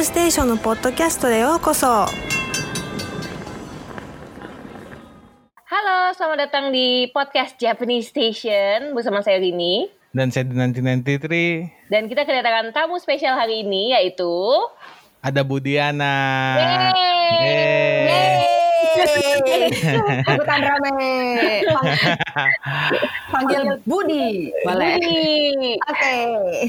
[0.00, 2.08] ズステーションのポッドキャストへようこそ
[5.68, 9.92] Halo, selamat datang di podcast Japanese Station bersama saya Rini.
[10.16, 11.68] Dan saya Dinanti Nanti Tri.
[11.92, 14.26] Dan kita kedatangan tamu spesial hari ini yaitu
[15.20, 16.16] Ada Budiana.
[16.56, 17.89] Yeay.
[19.69, 21.01] Ikutan rame.
[21.69, 21.93] Pang-
[23.31, 24.51] Panggil Budi.
[24.63, 24.97] Boleh.
[24.97, 25.79] Budi.
[25.79, 26.15] Oke.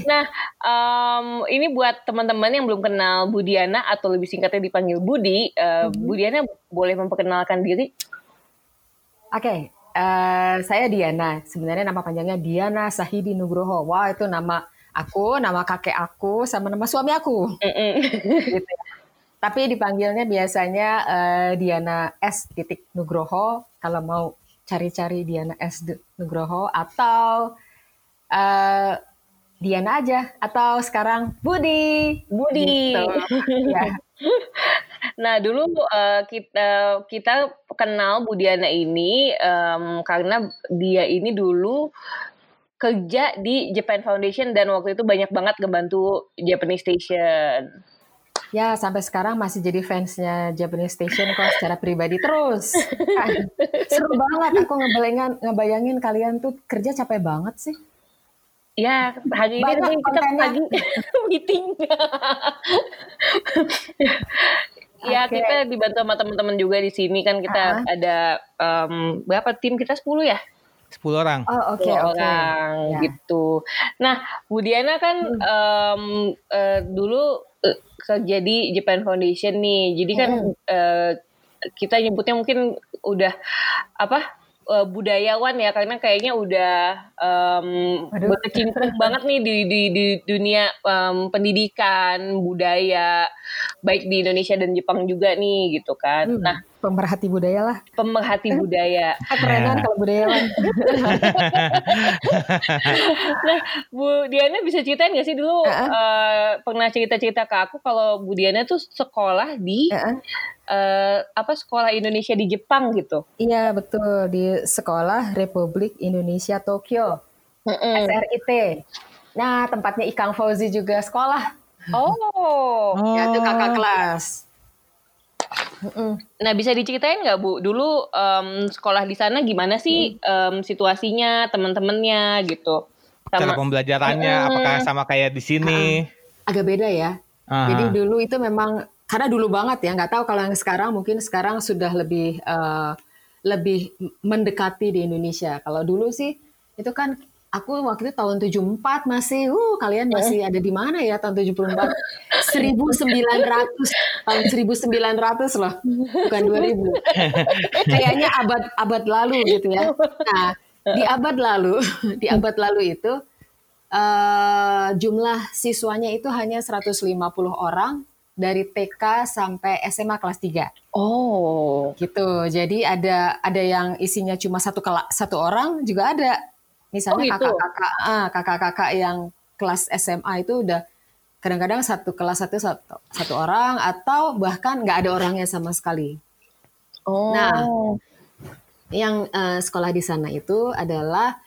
[0.07, 0.25] Nah,
[0.63, 6.47] em, ini buat teman-teman yang belum kenal Budiana atau lebih singkatnya dipanggil Budi, eh, Budiana
[6.71, 7.91] boleh memperkenalkan diri?
[9.33, 9.73] Oke.
[9.93, 11.45] eh, saya Diana.
[11.45, 13.85] Sebenarnya nama panjangnya Diana Sahidi Nugroho.
[13.85, 17.61] Wah, itu nama aku, nama kakek aku, sama nama suami aku.
[18.49, 18.85] Gitu ya.
[19.43, 22.47] Tapi dipanggilnya biasanya eh, Diana S.
[22.55, 23.67] titik Nugroho.
[23.83, 24.25] Kalau mau
[24.63, 25.83] cari-cari Diana S.
[26.15, 27.59] Nugroho atau
[28.31, 28.95] eh,
[29.59, 32.23] Diana aja atau sekarang Budi.
[32.31, 32.95] Budi.
[32.95, 33.71] Gitu.
[33.75, 33.91] Ya.
[35.19, 41.91] Nah, dulu eh, kita kita kenal Budiana ini em, karena dia ini dulu
[42.79, 47.83] kerja di Japan Foundation dan waktu itu banyak banget ngebantu Japanese Station.
[48.53, 52.77] Ya, sampai sekarang masih jadi fansnya Japanese Station kok secara pribadi terus.
[53.17, 53.29] Ah,
[53.89, 57.77] Seru banget aku ngebayangin, ngebayangin kalian tuh kerja capek banget sih.
[58.73, 60.37] Ya, hari ini Banyak kita kontennya.
[60.39, 60.61] pagi
[61.29, 61.65] meeting.
[65.03, 65.35] ya, Oke.
[65.35, 67.85] kita dibantu sama teman-teman juga di sini kan kita Ah.
[67.87, 68.17] ada
[68.55, 68.95] em,
[69.25, 70.39] berapa tim kita 10 ya?
[70.91, 71.41] 10 orang.
[71.45, 72.05] Oh, oke, 10 oke.
[72.15, 72.99] orang Ya.
[73.03, 73.65] gitu.
[73.97, 74.17] Nah,
[74.47, 76.03] Budiana kan em,
[76.49, 77.52] eh, dulu eh,
[78.03, 79.85] kerja di Japan Foundation nih.
[79.95, 80.31] Jadi kan
[80.67, 81.11] eh,
[81.79, 82.59] kita nyebutnya mungkin
[83.07, 83.33] udah
[83.99, 84.43] apa?
[84.63, 86.75] eh, budayawan ya karena kayaknya udah
[88.15, 88.29] Waduh.
[88.31, 93.27] berkecimpung banget nih di di, di dunia em, pendidikan budaya
[93.83, 96.31] baik di Indonesia dan Jepang juga nih gitu kan.
[96.31, 97.79] Hmm, Nah, pemerhati budaya lah.
[97.95, 99.15] pemerhati budaya.
[99.41, 100.43] Kerenan kalau budayawan.
[103.43, 103.59] Nah,
[103.91, 105.89] Bu Diana bisa ceritain gak sih dulu Heeh.
[105.89, 110.15] eh, pernah cerita-cerita ke aku kalau Bu Diana tuh sekolah di Heeh.
[110.69, 113.27] eh, apa sekolah Indonesia di Jepang gitu.
[113.39, 117.19] Iya, betul di Sekolah Republik Indonesia Tokyo,
[117.67, 117.95] Mm-mm.
[118.07, 118.51] SRIT.
[119.35, 121.55] Nah, tempatnya Ikang Fauzi juga sekolah.
[121.91, 124.47] Oh, Ya, itu kakak kelas.
[126.39, 132.47] Nah bisa diceritain nggak Bu dulu em, sekolah di sana gimana sih em, situasinya teman-temannya
[132.49, 132.87] gitu?
[133.33, 134.49] Cara Sama pembelajarannya Mm-mm.
[134.53, 136.05] apakah sama kayak di sini?
[136.45, 137.17] Agak beda ya.
[137.49, 137.69] Aha.
[137.73, 141.61] Jadi dulu itu memang karena dulu banget ya, nggak tahu kalau yang sekarang mungkin sekarang
[141.61, 142.93] sudah lebih eh,
[143.43, 143.93] lebih
[144.23, 145.59] mendekati di Indonesia.
[145.65, 146.37] Kalau dulu sih
[146.79, 147.19] itu kan
[147.53, 151.69] aku waktu itu tahun 74 masih, uh kalian masih ada di mana ya tahun 74?
[152.49, 155.75] 1900 tahun 1900 loh,
[156.27, 156.81] bukan 2000.
[157.93, 159.93] Kayaknya abad abad lalu gitu ya.
[160.33, 160.57] Nah,
[160.97, 161.77] di abad lalu,
[162.25, 163.13] di abad lalu itu
[163.93, 167.05] eh, jumlah siswanya itu hanya 150
[167.53, 172.49] orang dari TK sampai SMA kelas 3 oh, gitu.
[172.49, 176.33] Jadi ada ada yang isinya cuma satu kela- satu orang juga ada.
[176.95, 177.51] Misalnya Oh, gitu.
[177.51, 179.19] kakak-kakak ah, kakak-kakak yang
[179.61, 180.81] kelas SMA itu udah
[181.43, 186.11] kadang-kadang satu kelas satu satu, satu orang atau bahkan nggak ada orangnya sama sekali.
[187.07, 187.67] oh, Nah,
[188.93, 191.41] Yang eh, sekolah di sana itu adalah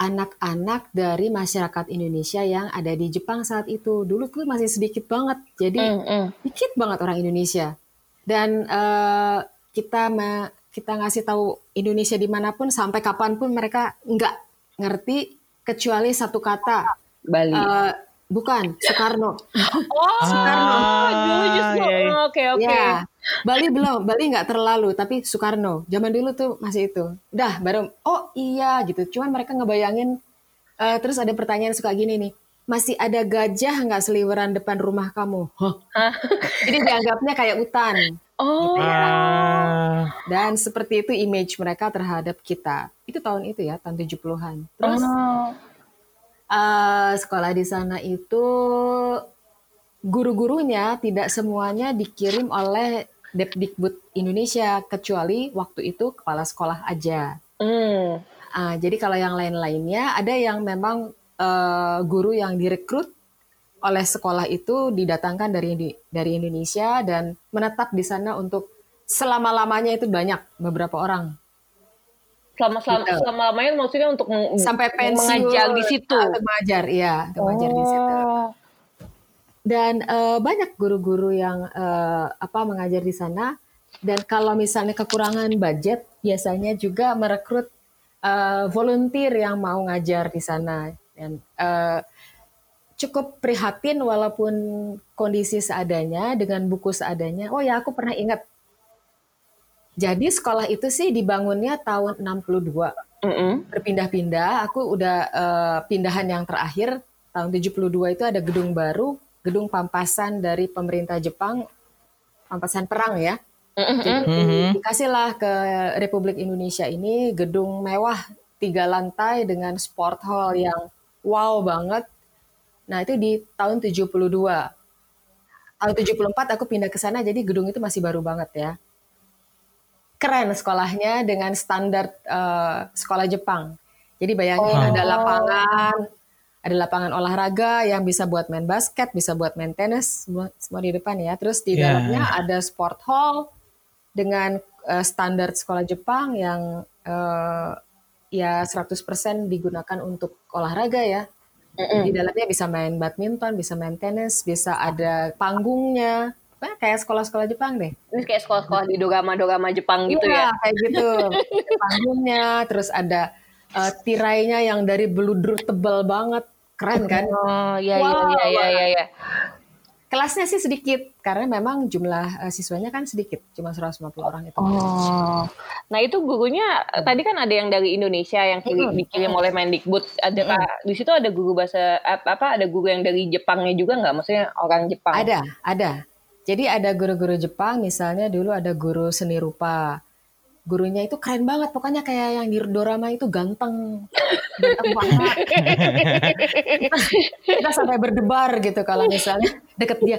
[0.00, 4.02] anak-anak dari masyarakat Indonesia yang ada di Jepang saat itu.
[4.10, 5.38] Dulu tuh masih sedikit banget.
[5.62, 6.32] Jadi Mm-mm.
[6.42, 7.78] dikit banget orang Indonesia
[8.26, 9.38] dan eh,
[9.76, 11.44] kita me- kita ngasih tahu
[11.76, 14.34] Indonesia di mana pun sampai kapan pun mereka nggak
[14.76, 17.54] ngerti kecuali satu kata Bali.
[17.54, 17.92] Eh,
[18.32, 19.36] bukan Soekarno
[19.92, 20.76] oh, Soekarno.
[21.12, 21.84] dulu justru.
[21.84, 22.12] iya, iya.
[22.24, 22.64] Oke, oke.
[22.64, 22.88] ya
[23.44, 28.32] Bali belum Bali nggak terlalu tapi Soekarno zaman dulu tuh masih itu dah baru oh
[28.34, 30.16] iya gitu cuman mereka ngebayangin
[30.80, 32.32] eh, terus ada pertanyaan suka gini nih
[32.64, 35.74] masih ada gajah nggak seliweran depan rumah kamu Hah?
[35.92, 36.12] Hah?
[36.64, 40.10] jadi dianggapnya kayak hutan Oh, Ah.
[40.26, 42.90] Dan seperti itu image mereka terhadap kita.
[43.06, 44.56] Itu tahun itu ya, tahun 70-an.
[44.74, 45.54] Terus oh.
[46.50, 48.44] eh, sekolah di sana itu
[50.02, 57.38] guru-gurunya tidak semuanya dikirim oleh Depdikbud Indonesia kecuali waktu itu kepala sekolah aja.
[57.62, 58.20] Hmm.
[58.52, 63.08] Ah, jadi kalau yang lain-lainnya ada yang memang eh, guru yang direkrut
[63.82, 65.74] oleh sekolah itu didatangkan dari
[66.08, 68.70] dari Indonesia dan menetap di sana untuk
[69.04, 71.34] selama-lamanya itu banyak beberapa orang
[72.52, 73.18] Selama selama Gitu.
[73.24, 74.28] selama lamanya maksudnya untuk
[74.60, 76.14] sampai pensiun mengajar di situ.
[76.14, 78.46] Ah, mengajar iya untuk mengajar di situ Oh.
[79.62, 83.54] dan eh, banyak guru-guru yang eh, apa mengajar di sana
[84.02, 87.66] dan kalau misalnya kekurangan budget biasanya juga merekrut
[88.22, 91.98] eh, volunteer yang mau ngajar di sana dan eh,
[93.02, 94.54] cukup prihatin walaupun
[95.18, 98.46] kondisi seadanya dengan buku seadanya oh ya aku pernah ingat
[99.92, 102.72] jadi sekolah itu sih dibangunnya tahun 62
[103.22, 103.68] Mm-mm.
[103.68, 104.64] berpindah-pindah.
[104.64, 110.64] Aku udah eh, pindahan yang terakhir tahun 72 itu ada gedung baru, gedung pampasan dari
[110.66, 111.68] pemerintah Jepang,
[112.48, 113.36] pampasan perang ya.
[113.72, 115.52] Jadi dikasihlah ke
[115.96, 118.20] Republik Indonesia ini gedung mewah
[118.60, 120.92] tiga lantai dengan sport hall yang
[121.24, 122.04] wow banget.
[122.92, 124.68] Nah itu di tahun 72.
[125.80, 128.72] Tahun 74 aku pindah ke sana jadi gedung itu masih baru banget ya
[130.22, 133.74] keren sekolahnya dengan standar eh, sekolah Jepang.
[134.22, 134.86] Jadi bayangin Oh.
[134.94, 135.96] ada lapangan,
[136.62, 140.94] ada lapangan olahraga yang bisa buat main basket, bisa buat main tenis, semua, semua di
[140.94, 141.34] depan ya.
[141.34, 141.90] Terus di Ya.
[141.98, 143.50] dalamnya ada sport hall
[144.14, 147.70] dengan eh, standar sekolah Jepang yang eh,
[148.30, 151.26] ya 100% digunakan untuk olahraga ya.
[151.76, 156.36] Di dalamnya bisa main badminton, bisa main tenis, bisa ada panggungnya.
[156.60, 157.90] Pokoknya kayak sekolah-sekolah Jepang deh.
[158.12, 160.60] Ini kayak sekolah-sekolah di dogama-dogama Jepang gitu Iya, ya.
[160.62, 161.08] kayak gitu.
[161.82, 163.34] Panggungnya, terus ada
[163.74, 166.44] eh, tirainya yang dari beludur tebal banget.
[166.78, 167.24] Keren kan?
[167.30, 168.84] Oh, iya iya Wow, iya iya iya.
[168.94, 169.04] iya.
[170.12, 173.40] Kelasnya sih sedikit, karena memang jumlah eh, siswanya kan sedikit.
[173.56, 174.60] Cuma 150 orang itu.
[174.60, 175.48] Oh.
[175.88, 180.04] Nah, itu gurunya eh, tadi kan ada yang dari Indonesia yang kirim, dikirim oleh Mendikbud.
[180.20, 184.12] Ada Kak, di situ ada guru bahasa apa ada guru yang dari Jepangnya juga nggak?
[184.20, 185.16] Maksudnya orang Jepang.
[185.16, 186.04] Ada, ada.
[186.44, 190.04] Jadi ada guru-guru Jepang, misalnya dulu ada guru seni rupa.
[190.62, 194.06] Gurunya itu keren banget, pokoknya kayak yang di dorama itu ganteng.
[194.62, 195.36] Ganteng banget.
[196.86, 196.96] kita,
[197.42, 200.18] kita sampai berdebar gitu kalau misalnya deket dia.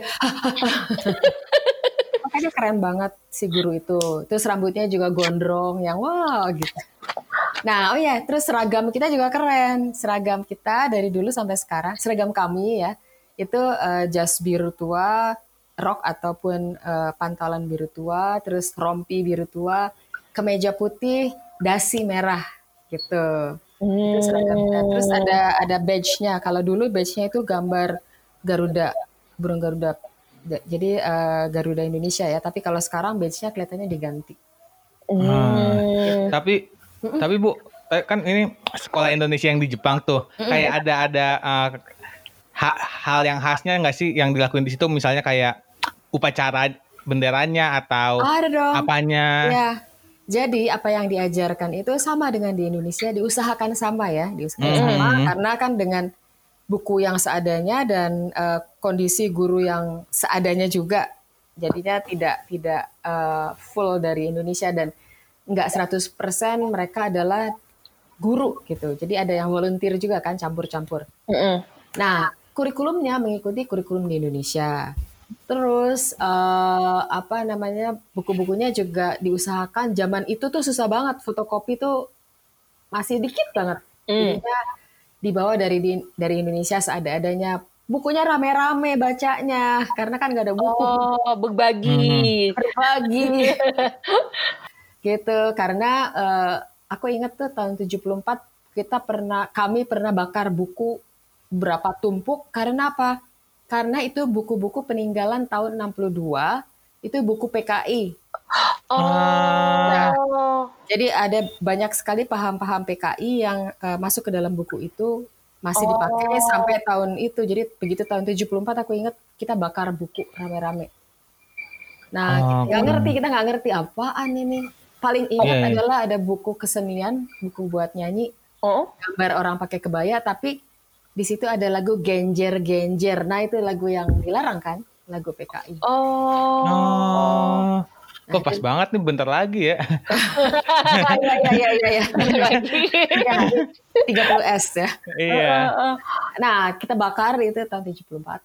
[2.27, 4.27] Makanya keren banget si guru itu.
[4.27, 6.75] Terus rambutnya juga gondrong yang wow gitu.
[7.63, 9.95] Nah, oh ya, terus seragam kita juga keren.
[9.95, 12.99] Seragam kita dari dulu sampai sekarang, seragam kami ya,
[13.39, 15.31] itu eh, jas biru tua,
[15.79, 19.87] rok ataupun eh, pantalan biru tua, terus rompi biru tua,
[20.33, 22.43] kemeja putih, dasi merah
[22.89, 23.55] gitu.
[23.79, 24.79] Itu seragam kita.
[24.89, 26.39] Terus ada ada badge-nya.
[26.39, 28.01] Kalau dulu badge-nya itu gambar
[28.41, 28.91] Garuda,
[29.35, 29.95] burung Garuda.
[30.43, 34.35] Da- Jadi eh, Garuda Indonesia ya, tapi kalau sekarang badge-nya kelihatannya diganti.
[35.07, 36.27] Hmm.
[36.27, 36.67] Tapi
[37.03, 37.53] tapi Bu,
[37.89, 40.27] eh, kan ini sekolah Indonesia yang di Jepang tuh.
[40.35, 41.27] Kayak ada ada
[42.53, 45.59] ha- hal yang khasnya nggak sih yang dilakuin di situ misalnya kayak
[46.07, 46.71] upacara
[47.03, 48.73] benderanya atau Ada dong.
[48.79, 49.25] apanya?
[49.51, 49.69] Ya,
[50.23, 54.87] jadi apa yang diajarkan itu sama dengan di Indonesia, diusahakan sama ya, diusahakan Hmm.
[54.95, 56.03] sama karena kan dengan
[56.71, 61.11] buku yang seadanya dan eh, kondisi guru yang seadanya juga,
[61.59, 64.95] jadinya tidak tidak eh, full dari Indonesia dan
[65.43, 67.51] nggak 100% mereka adalah
[68.15, 68.95] guru gitu.
[68.95, 71.03] Jadi ada yang volunteer juga kan campur-campur.
[71.27, 71.67] Mm-mm.
[71.99, 74.95] Nah, kurikulumnya mengikuti kurikulum di Indonesia.
[75.43, 79.91] Terus eh, apa namanya buku-bukunya juga diusahakan.
[79.93, 82.07] Zaman itu tuh susah banget fotokopi tuh
[82.89, 83.79] masih dikit banget.
[84.07, 84.39] Hmm.
[84.39, 84.59] Jadinya
[85.23, 87.63] dibawa dari di- dari Indonesia seada-adanya.
[87.83, 92.55] Bukunya rame-rame bacanya karena kan nggak ada buku Oh, berbagi.
[92.55, 93.51] berbagi.
[95.03, 96.55] gitu karena eh,
[96.87, 98.39] aku ingat tuh tahun 74
[98.73, 100.97] kita pernah kami pernah bakar buku
[101.51, 103.19] berapa tumpuk karena apa?
[103.73, 106.61] Karena itu buku-buku peninggalan tahun 62
[107.01, 108.13] itu buku PKI.
[108.85, 110.69] Oh.
[110.85, 115.25] Jadi ada banyak sekali paham-paham PKI yang eh, masuk ke dalam buku itu
[115.57, 116.45] masih dipakai Oh.
[116.45, 117.41] sampai tahun itu.
[117.41, 120.93] Jadi begitu tahun 74 aku ingat kita bakar buku rame-rame.
[122.13, 122.87] Nah, Oh, nggak keren.
[122.93, 124.59] ngerti kita nggak ngerti apaan ini.
[125.01, 125.69] Paling ingat Iya, iya.
[125.73, 128.29] adalah ada buku kesenian, buku buat nyanyi,
[128.61, 128.93] Oh.
[129.01, 130.61] gambar orang pakai kebaya, tapi
[131.13, 133.21] di situ ada lagu Genjer Genjer.
[133.23, 135.79] Nah itu lagu yang dilarang kan, lagu PKI.
[135.85, 136.65] Oh.
[136.65, 137.77] Oh.
[138.23, 139.77] Kok pas banget nih bentar lagi ya.
[140.93, 142.03] Iya iya iya iya.
[142.13, 142.43] iya.
[142.49, 142.79] Lagi.
[143.23, 143.37] Ya,
[144.09, 144.89] 30 S ya.
[145.19, 145.57] iya.
[146.39, 148.41] Nah, kita bakar itu tahun 74.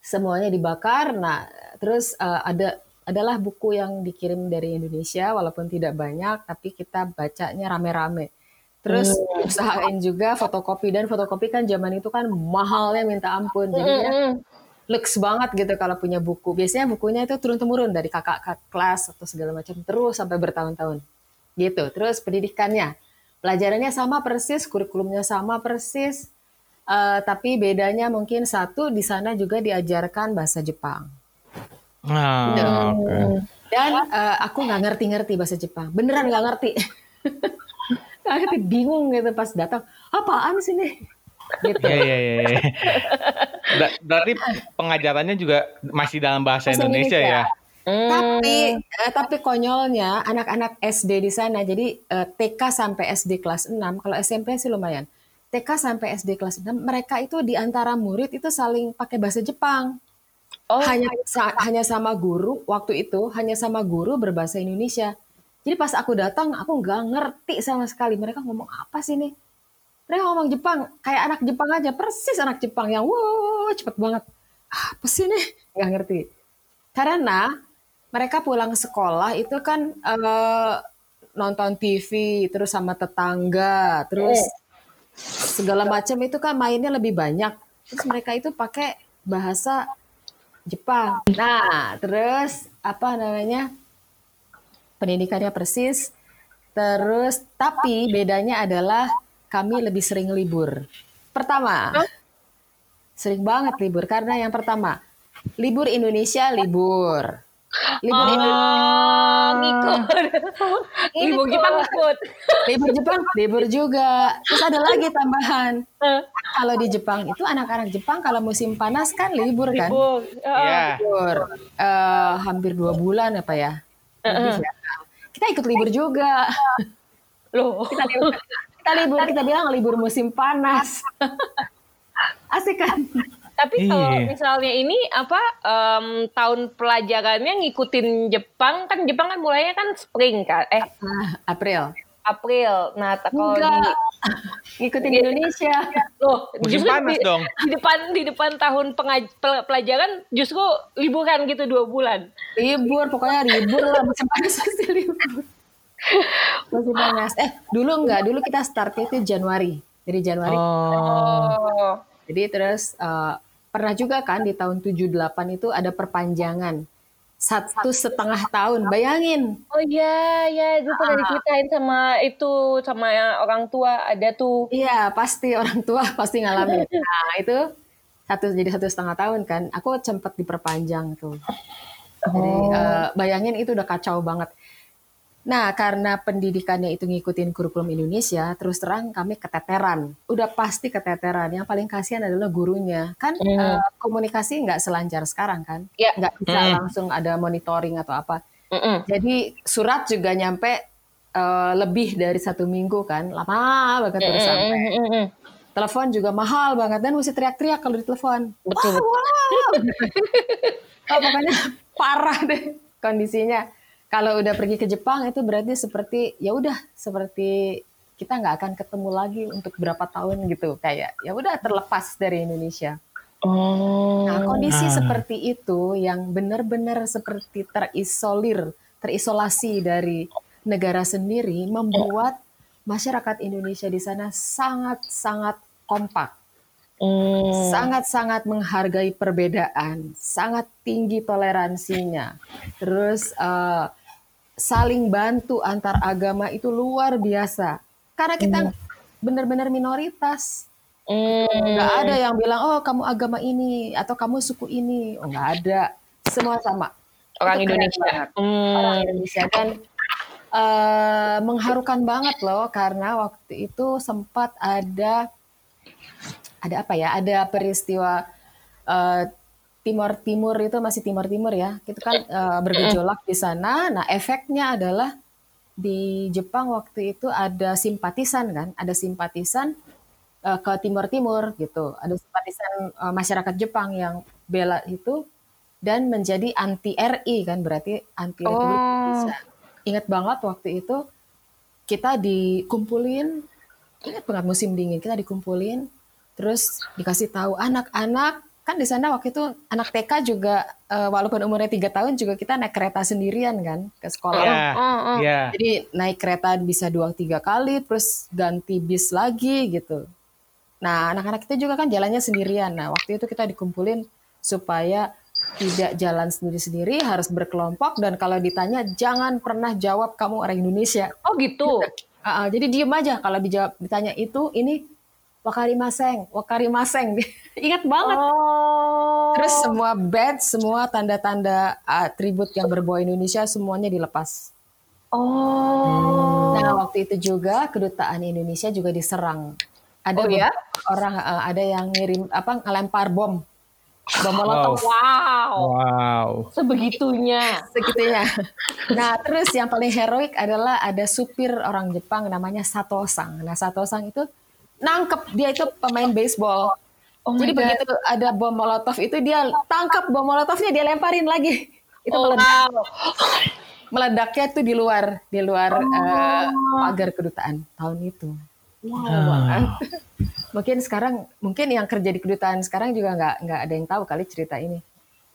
[0.00, 1.12] Semuanya dibakar.
[1.12, 1.50] Nah,
[1.82, 7.66] terus eh, ada adalah buku yang dikirim dari Indonesia walaupun tidak banyak tapi kita bacanya
[7.74, 8.30] rame-rame.
[8.82, 9.14] Terus
[9.46, 13.70] usahain juga fotokopi dan fotokopi kan zaman itu kan mahalnya minta ampun.
[13.70, 14.30] Jadinya Mm-mm.
[14.90, 16.50] lux banget gitu kalau punya buku.
[16.50, 20.98] Biasanya bukunya itu turun-temurun dari kakak kakak kelas atau segala macam terus sampai bertahun-tahun.
[21.54, 21.84] Gitu.
[21.94, 22.98] Terus pendidikannya,
[23.38, 26.26] pelajarannya sama persis, kurikulumnya sama persis.
[26.82, 31.06] Eh, tapi bedanya mungkin satu di sana juga diajarkan bahasa Jepang.
[32.02, 32.66] Ah, Gitu.
[32.66, 33.18] oke.
[33.70, 35.94] Dan eh, aku nggak ngerti-ngerti bahasa Jepang.
[35.94, 36.70] Beneran nggak ngerti.
[38.22, 39.82] Nggak ngerti, bingung gitu pas datang.
[40.08, 40.92] Apaan sih nih?
[41.60, 41.84] Gitu.
[41.84, 42.42] Iya iya iya.
[42.48, 42.60] iya.
[43.76, 44.32] Ber- Berarti
[44.72, 47.44] pengajarannya juga masih dalam bahasa Bahasa Indonesia, Indonesia.
[47.44, 47.60] ya?
[47.84, 53.76] Tapi eh, tapi konyolnya anak-anak SD di sana jadi eh, TK sampai SD kelas 6
[54.00, 55.04] kalau SMP sih lumayan.
[55.50, 60.00] TK sampai SD kelas 6 mereka itu di antara murid itu saling pakai bahasa Jepang.
[60.70, 65.18] Oh, Hanya sa- hanya sama guru waktu itu hanya sama guru berbahasa Indonesia.
[65.62, 69.30] Jadi pas aku datang aku nggak ngerti sama sekali mereka ngomong apa sih nih.
[70.10, 74.22] Mereka ngomong Jepang kayak anak Jepang aja persis anak Jepang yang wow cepet banget.
[74.72, 75.44] Apa sih nih?
[75.78, 76.18] Nggak ngerti.
[76.92, 77.54] Karena
[78.12, 80.74] mereka pulang sekolah itu kan eh,
[81.32, 84.40] nonton TV terus sama tetangga terus
[85.56, 87.56] segala macam itu kan mainnya lebih banyak
[87.88, 89.88] terus mereka itu pakai bahasa
[90.68, 93.72] Jepang nah terus apa namanya
[95.02, 96.14] pendidikannya persis.
[96.70, 99.10] Terus tapi bedanya adalah
[99.50, 100.86] kami lebih sering libur.
[101.34, 101.90] Pertama
[103.18, 104.06] sering banget libur.
[104.06, 105.02] Karena yang pertama
[105.58, 107.42] libur Indonesia libur.
[108.04, 108.70] Libur Indonesia
[109.52, 110.00] Oh, ngikut.
[111.12, 111.50] Ini Ibu tuh.
[111.52, 112.16] Jepang ngikut.
[112.68, 114.10] libur Jepang libur juga.
[114.48, 115.72] Terus ada lagi tambahan.
[116.52, 119.92] Kalau di Jepang itu anak-anak Jepang kalau musim panas kan libur kan?
[119.92, 120.08] Ibu.
[120.40, 120.96] Iya.
[120.96, 121.36] libur.
[121.76, 123.72] Eh, hampir dua bulan apa ya
[124.22, 124.58] Ya.
[125.30, 126.46] kita ikut libur juga
[127.52, 127.84] Loh.
[127.90, 128.32] kita libur
[128.78, 131.02] kita libur kita bilang libur musim panas
[132.54, 133.02] asik kan
[133.52, 134.26] Tapi kalau Iya.
[134.26, 140.66] misalnya ini apa em, tahun pelajarannya ngikutin Jepang kan Jepang kan mulainya kan spring kan
[140.68, 142.94] eh nah, April April.
[142.94, 143.66] Nah kalau di
[144.78, 145.74] ngikutin Indonesia
[146.16, 147.42] loh Musim justru panas di, dong.
[147.42, 150.62] di depan di depan tahun pengaj- pel- pelajaran justru
[150.94, 152.30] liburan gitu dua bulan.
[152.54, 155.42] libur pokoknya libur lah musim panas pasti libur
[156.70, 161.50] musim panas eh dulu enggak dulu kita startnya itu Januari dari Januari Oh.
[161.58, 161.92] Oh.
[162.24, 163.34] Jadi terus eh,
[163.68, 165.10] pernah juga kan di tahun 78
[165.52, 166.86] itu ada perpanjangan
[167.42, 168.86] satu setengah tahun.
[168.86, 169.42] Bayangin,
[169.74, 173.10] Oh iya, ya itu pernah diceritain sama itu sama
[173.42, 174.70] orang tua ada tuh.
[174.70, 176.86] iya pasti orang tua pasti ngalamin.
[176.86, 177.56] Nah itu
[178.30, 179.62] satu jadi satu setengah tahun kan.
[179.74, 181.34] Aku sempat diperpanjang tuh.
[182.22, 184.48] Jadi eh, bayangin itu udah kacau banget.
[185.42, 190.14] Nah karena pendidikannya itu ngikutin kurikulum Indonesia, terus terang kami keteteran.
[190.30, 191.50] Udah pasti keteteran.
[191.50, 193.10] Yang paling kasihan adalah gurunya.
[193.18, 195.90] Kan eh, komunikasi nggak selancar sekarang kan.
[195.98, 196.14] Ya.
[196.14, 198.46] Nggak bisa langsung ada monitoring atau apa.
[198.70, 199.04] Mm-mm.
[199.10, 200.70] Jadi surat juga nyampe
[201.34, 204.82] eh, lebih dari satu minggu kan, lama banget terus sampai.
[204.94, 205.26] Mm-mm.
[205.72, 208.52] Telepon juga mahal banget dan mesti teriak-teriak kalau ditelepon.
[208.62, 209.72] Betul, Wow, wow.
[211.12, 211.54] oh, pokoknya
[211.96, 213.81] parah deh kondisinya.
[214.12, 217.80] Kalau udah pergi ke Jepang itu berarti seperti ya udah seperti
[218.20, 223.00] kita nggak akan ketemu lagi untuk berapa tahun gitu kayak ya udah terlepas dari Indonesia.
[223.42, 224.28] Oh.
[224.28, 228.70] Nah, kondisi seperti itu yang benar-benar seperti terisolir,
[229.02, 230.30] terisolasi dari
[230.62, 232.38] negara sendiri membuat
[232.86, 236.38] masyarakat Indonesia di sana sangat-sangat kompak,
[237.02, 237.50] Hmm.
[237.66, 242.38] sangat-sangat menghargai perbedaan, sangat tinggi toleransinya.
[242.78, 243.86] Terus eh,
[244.56, 247.80] saling bantu antar agama itu luar biasa.
[248.12, 248.58] Karena kita
[249.22, 250.68] benar-benar minoritas.
[251.08, 251.48] Hmm.
[251.50, 255.18] Nggak ada yang bilang, oh kamu agama ini atau kamu suku ini.
[255.18, 255.96] Oh nggak ada.
[256.28, 256.94] Semua sama.
[257.42, 258.30] Orang Itu Indonesia.
[258.38, 258.76] Hmm.
[258.78, 259.68] Orang Indonesia dan
[260.52, 265.32] eh, mengharukan banget loh karena waktu itu sempat ada
[266.62, 267.18] ada apa ya?
[267.18, 268.22] Ada peristiwa
[268.86, 269.22] eh,
[269.82, 271.82] Timur Timur itu masih Timur Timur ya.
[271.82, 273.90] Itu kan eh, bergejolak di sana.
[273.90, 275.18] Nah, efeknya adalah
[275.74, 279.74] di Jepang waktu itu ada simpatisan kan, ada simpatisan
[280.46, 281.98] eh, ke Timur Timur gitu.
[281.98, 285.26] Ada simpatisan eh, masyarakat Jepang yang bela itu
[285.82, 289.26] dan menjadi anti RI kan berarti anti Oh.
[289.82, 291.10] Ingat banget waktu itu
[291.90, 293.42] kita dikumpulin,
[294.06, 295.90] ingat banget musim dingin kita dikumpulin,
[296.38, 301.66] terus dikasih tahu anak-anak kan di sana waktu itu anak TK juga eh, walaupun umurnya
[301.66, 304.44] tiga tahun juga kita naik kereta sendirian kan ke sekolah.
[304.46, 304.70] Iya.
[304.78, 305.18] Oh, oh.
[305.18, 305.40] Iya.
[305.54, 310.06] Jadi naik kereta bisa dua tiga kali, terus ganti bis lagi gitu.
[310.78, 312.70] Nah anak-anak kita juga kan jalannya sendirian.
[312.74, 314.06] Nah waktu itu kita dikumpulin
[314.38, 315.10] supaya
[315.58, 321.10] tidak jalan sendiri-sendiri, harus berkelompok dan kalau ditanya jangan pernah jawab kamu orang Indonesia.
[321.26, 321.82] Oh gitu.
[322.22, 324.86] Ah, ah, jadi diem aja kalau dijawab ditanya itu ini
[325.42, 327.18] wakarimaseng, wakarimaseng.
[327.66, 328.18] Ingat banget.
[328.18, 329.34] Oh.
[329.36, 334.54] Terus semua badge, semua tanda-tanda atribut yang berbau Indonesia semuanya dilepas.
[335.12, 336.56] Oh.
[336.56, 339.58] Nah, waktu itu juga kedutaan Indonesia juga diserang.
[340.02, 340.50] Ada Oh, ya?
[340.90, 343.44] orang eh, ada yang ngirim apa ngelempar bom.
[344.02, 345.54] Bom molotov Wow.
[345.78, 346.28] Wow.
[346.50, 347.62] Sebegitunya.
[347.70, 348.26] segitunya.
[348.98, 353.40] Nah, terus yang paling heroik adalah ada supir orang Jepang namanya Satosang.
[353.46, 354.26] Nah, Satosang itu
[354.82, 356.74] nangkep dia itu pemain baseball.
[357.22, 357.58] Oh Jadi God.
[357.62, 361.70] begitu ada bom molotov itu dia tangkap bom molotovnya dia lemparin lagi.
[362.02, 362.66] Itu Oh, meledak.
[362.66, 362.82] wow.
[363.88, 366.46] meledaknya tuh di luar di luar eh,
[366.82, 368.34] pagar kedutaan tahun itu.
[368.82, 369.62] Wow banget.
[370.56, 374.26] mungkin sekarang mungkin yang kerja di kedutaan sekarang juga nggak nggak ada yang tahu kali
[374.26, 374.82] cerita ini.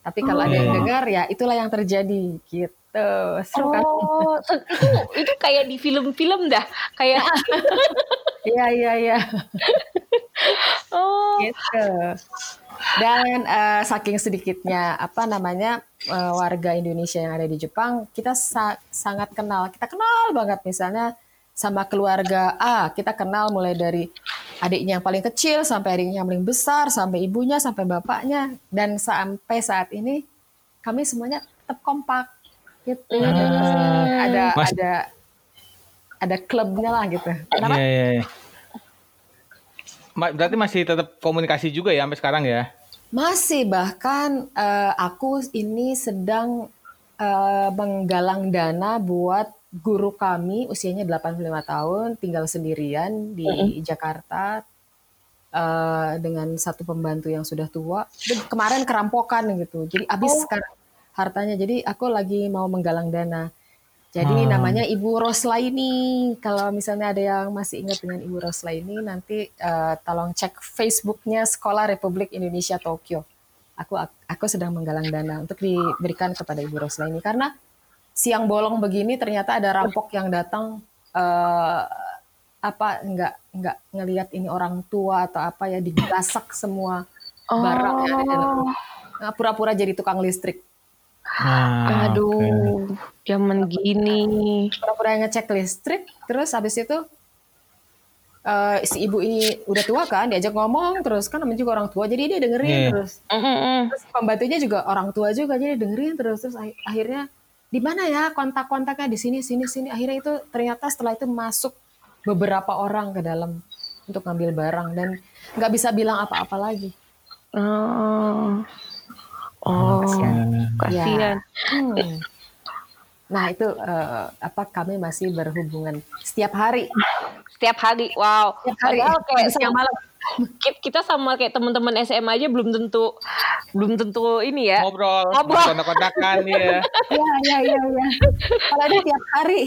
[0.04, 3.10] Tapi kalau ada yang dengar ya itulah yang terjadi gitu.
[3.44, 3.84] Seru kan?
[3.84, 4.88] Oh, se- itu
[5.20, 6.63] itu kayak di film-film dah.
[6.94, 7.24] Kayak
[8.48, 9.18] Iya iya iya.
[10.96, 11.38] oh.
[11.44, 11.88] gitu.
[13.01, 18.80] Dan eh, saking sedikitnya apa namanya eh, warga Indonesia yang ada di Jepang, kita sa-
[18.94, 19.68] sangat kenal.
[19.74, 21.18] Kita kenal banget misalnya
[21.58, 24.06] sama keluarga A, kita kenal mulai dari
[24.62, 29.58] adiknya yang paling kecil sampai adiknya yang paling besar, sampai ibunya, sampai bapaknya, dan sampai
[29.66, 30.22] saat ini
[30.86, 32.30] kami semuanya tetap kompak
[32.86, 33.18] gitu.
[33.18, 34.92] Ada Mas- ada
[36.18, 37.30] ada klubnya lah gitu.
[37.50, 37.75] Kenapa?
[37.77, 38.24] Iya, iya, iya.
[40.18, 42.74] Berarti masih tetap komunikasi juga ya sampai sekarang ya?
[43.14, 46.74] Masih bahkan eh, aku ini sedang
[47.22, 51.38] eh, menggalang dana buat guru kami usianya 85
[51.70, 53.46] tahun tinggal sendirian di
[53.86, 54.66] Jakarta
[55.54, 58.10] eh, dengan satu pembantu yang sudah tua.
[58.26, 59.86] Dan kemarin kerampokan gitu.
[59.86, 60.74] Jadi habis sekarang
[61.14, 61.54] hartanya.
[61.54, 63.54] Jadi aku lagi mau menggalang dana.
[64.16, 64.50] Jadi Hmm.
[64.50, 66.34] namanya Ibu Roslaini.
[66.40, 71.86] Kalau misalnya ada yang masih ingat dengan Ibu Roslaini, nanti eh, tolong cek Facebooknya Sekolah
[71.91, 73.28] Republik Indonesia Tokyo.
[73.78, 77.54] Aku aku sedang menggalang dana untuk diberikan kepada Ibu Roslaini karena
[78.17, 80.82] siang bolong begini ternyata ada rampok yang datang
[81.13, 81.82] eh,
[82.58, 87.06] apa nggak nggak ngelihat ini orang tua atau apa ya digasak semua
[87.48, 88.80] barang yang ada di dalam rumah.
[89.17, 90.66] Nah, pura-pura jadi tukang listrik.
[91.38, 92.08] Ah.
[92.08, 92.88] Aduh,
[93.22, 94.72] zaman gini.
[94.74, 96.98] pura-pura ngecek listrik terus habis itu
[98.42, 102.06] eh, si ibu ini udah tua kan diajak ngomong terus kan namanya juga orang tua
[102.06, 102.90] jadi dia dengerin Iya.
[102.90, 103.80] terus Mm-mm.
[103.92, 107.28] terus pembantunya juga orang tua juga jadi dengerin terus terus ak- akhirnya
[107.68, 111.76] di mana ya kontak-kontaknya di sini sini sini akhirnya itu ternyata setelah itu masuk
[112.24, 113.60] beberapa orang ke dalam
[114.04, 115.10] untuk ngambil barang dan
[115.54, 116.92] nggak bisa bilang apa-apa lagi
[117.48, 118.60] Oh.
[119.67, 119.99] Oh,
[120.80, 121.38] kasihan.
[121.67, 122.23] Hmm.
[123.27, 126.88] Nah itu eh, apa kami masih berhubungan setiap hari
[127.58, 128.56] Setiap hari, wow.
[128.63, 129.91] setiap hari Padahal kayak siang malam
[130.60, 133.15] Ki- kita sama kayak teman-teman SMA aja belum tentu
[133.71, 134.84] belum tentu ini ya.
[134.84, 135.65] Ngobrol, Ngobrol.
[135.71, 136.84] kontak-kontakan ya.
[137.15, 138.08] Iya, iya, iya, iya.
[138.67, 139.62] Kalau ada tiap hari.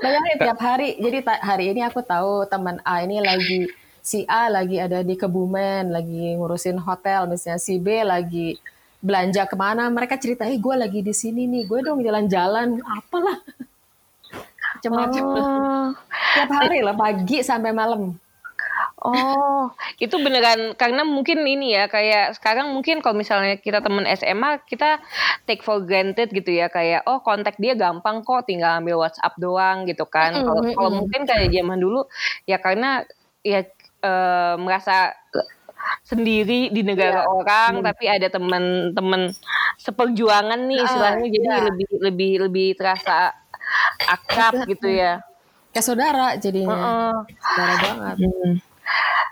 [0.00, 0.88] Bayangin tiap hari.
[1.00, 3.68] Jadi hari ini aku tahu teman A ini lagi
[4.00, 8.56] si A lagi ada di Kebumen, lagi ngurusin hotel, misalnya si B lagi
[9.00, 13.40] belanja ke mana, mereka cerita, eh gue lagi di sini nih, gue dong jalan-jalan, apalah.
[14.76, 15.24] Macam-macam.
[15.24, 15.88] Oh,
[16.36, 18.16] Tiap hari lah, pagi sampai malam.
[19.00, 24.60] oh, itu beneran karena mungkin ini ya kayak sekarang mungkin kalau misalnya kita temen SMA
[24.68, 25.00] kita
[25.48, 29.88] take for granted gitu ya kayak oh kontak dia gampang kok tinggal ambil WhatsApp doang
[29.88, 30.36] gitu kan.
[30.36, 30.96] Kalau mm, kalau mm.
[31.00, 32.04] mungkin kayak zaman dulu
[32.44, 33.08] ya karena
[33.40, 33.64] ya
[34.04, 35.16] eh, merasa
[36.04, 37.30] sendiri di negara Iya.
[37.30, 39.30] orang tapi ada teman-teman
[39.78, 41.58] seperjuangan nih Ah, istilahnya jadi iya.
[41.70, 43.32] lebih lebih lebih terasa
[44.04, 45.22] akrab gitu ya.
[45.70, 46.74] Kayak saudara jadinya.
[46.74, 47.14] Heeh.
[47.38, 48.16] Saudara banget.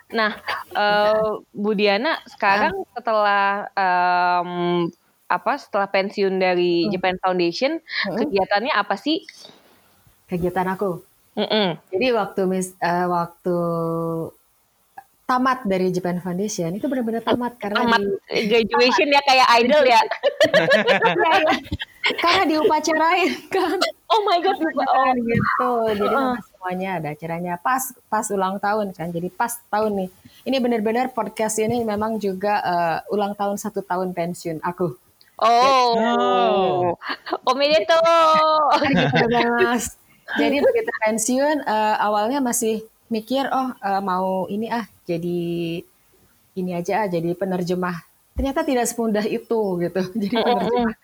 [0.08, 0.32] Nah,
[0.72, 4.86] eh, Bu Diana sekarang setelah em,
[5.28, 9.26] apa setelah pensiun dari Japan Foundation, kegiatannya apa sih?
[10.30, 11.02] Kegiatan aku.
[11.36, 11.78] Mm-mm.
[11.92, 13.58] Jadi waktu mis, eh, waktu
[15.28, 18.00] tamat dari Japan Foundation itu benar-benar tamat karena Tamat
[18.32, 20.00] di graduation ya kayak idol ya.
[20.00, 21.54] Iya, iya.
[22.24, 23.76] karena diupacarain kan.
[24.08, 24.56] Oh my god.
[24.56, 25.68] Oh, gitu.
[25.92, 29.12] Jadi sama semuanya ada acaranya pas pas ulang tahun kan.
[29.12, 30.10] Jadi pas tahun nih.
[30.48, 34.96] Ini benar-benar podcast ini memang juga eh, ulang tahun satu tahun pensiun aku.
[35.44, 36.96] oh.
[37.44, 38.00] Omedeto.
[38.80, 39.24] Gitu,
[39.60, 39.92] Mas.
[40.40, 45.40] Jadi begitu pensiun eh, awalnya masih mikir oh eh, mau ini ah jadi
[46.58, 48.02] ini aja ah, jadi penerjemah.
[48.34, 50.02] Ternyata tidak semudah itu gitu.
[50.22, 50.94] Jadi penerjemah.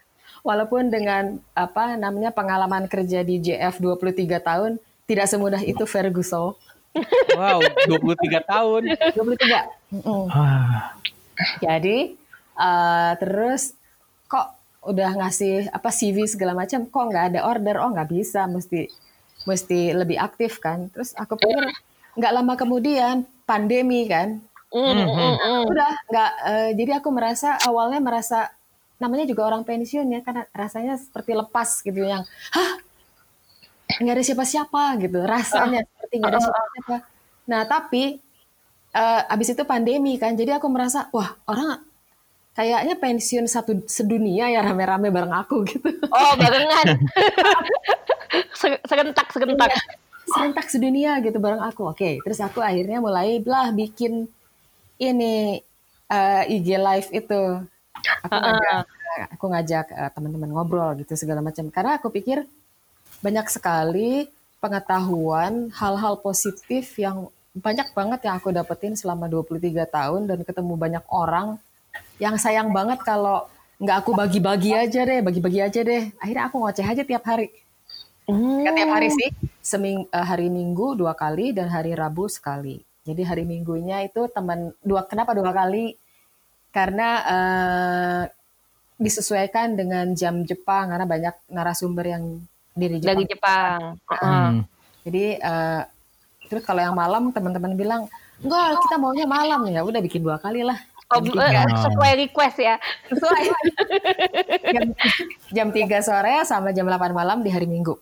[0.44, 4.76] Walaupun dengan apa namanya pengalaman kerja di JF 23 tahun
[5.08, 6.58] tidak semudah itu Ferguson.
[7.34, 7.58] Wow,
[7.90, 8.82] 23 tahun.
[9.18, 9.98] 23.
[9.98, 10.30] Mm-mm.
[10.30, 10.94] Ah.
[11.58, 12.14] Jadi
[12.54, 13.74] eh, terus
[14.30, 14.54] kok
[14.86, 18.86] udah ngasih apa CV segala macam kok nggak ada order oh nggak bisa mesti
[19.48, 21.72] mesti lebih aktif kan terus aku pikir
[22.14, 24.40] nggak lama kemudian pandemi kan?
[24.74, 25.62] Mm, mm, mm.
[25.70, 28.50] udah nggak eh, jadi aku merasa awalnya merasa
[28.98, 32.72] namanya juga orang pensiun ya karena rasanya seperti lepas gitu yang hah?
[34.02, 35.22] Nggak ada siapa-siapa gitu.
[35.22, 36.96] Rasanya seperti nggak ada siapa-siapa.
[37.46, 38.18] Nah tapi
[38.94, 41.78] eh, abis itu pandemi kan jadi aku merasa wah orang
[42.54, 45.90] kayaknya pensiun satu sedunia ya rame-rame bareng aku gitu.
[46.10, 47.02] Oh, barengan.
[48.58, 49.70] Se- serentak, serentak.
[50.34, 51.94] Serentak sedunia gitu bareng aku.
[51.94, 54.26] Oke, terus aku akhirnya mulai lah bikin
[54.98, 55.62] ini
[56.10, 57.42] eh, IG live itu.
[58.26, 58.84] Aku ngajak,
[59.38, 61.70] aku ngajak eh, teman-teman ngobrol gitu segala macam.
[61.70, 62.42] Karena aku pikir
[63.22, 70.38] banyak sekali pengetahuan hal-hal positif yang banyak banget yang aku dapetin selama 23 tahun dan
[70.42, 71.54] ketemu banyak orang
[72.18, 73.46] yang sayang banget kalau
[73.78, 76.10] nggak aku bagi-bagi aja deh, bagi-bagi aja deh.
[76.18, 77.50] Akhirnya aku ngoceh aja tiap hari.
[78.24, 79.28] Nggak tiap hari sih,
[79.60, 82.80] seming eh, hari Minggu dua kali dan hari Rabu sekali.
[83.04, 85.92] Jadi hari Minggunya itu teman dua kenapa dua kali?
[86.72, 88.22] Karena eh,
[88.96, 92.24] disesuaikan dengan jam Jepang karena banyak narasumber yang
[92.72, 93.08] dari Jepang.
[93.12, 93.80] Dari Jepang.
[94.08, 94.24] Heeh.
[94.24, 94.56] Hmm.
[95.04, 95.82] Jadi eh,
[96.48, 98.02] terus kalau yang malam teman-teman bilang
[98.40, 100.80] enggak kita maunya malam ya udah bikin dua kali lah.
[101.12, 101.68] Oh, tiga.
[101.68, 102.80] sesuai request ya.
[103.12, 103.42] Sesuai.
[104.74, 104.88] jam,
[105.52, 107.94] jam 3 sore sama jam 8 malam di hari Minggu.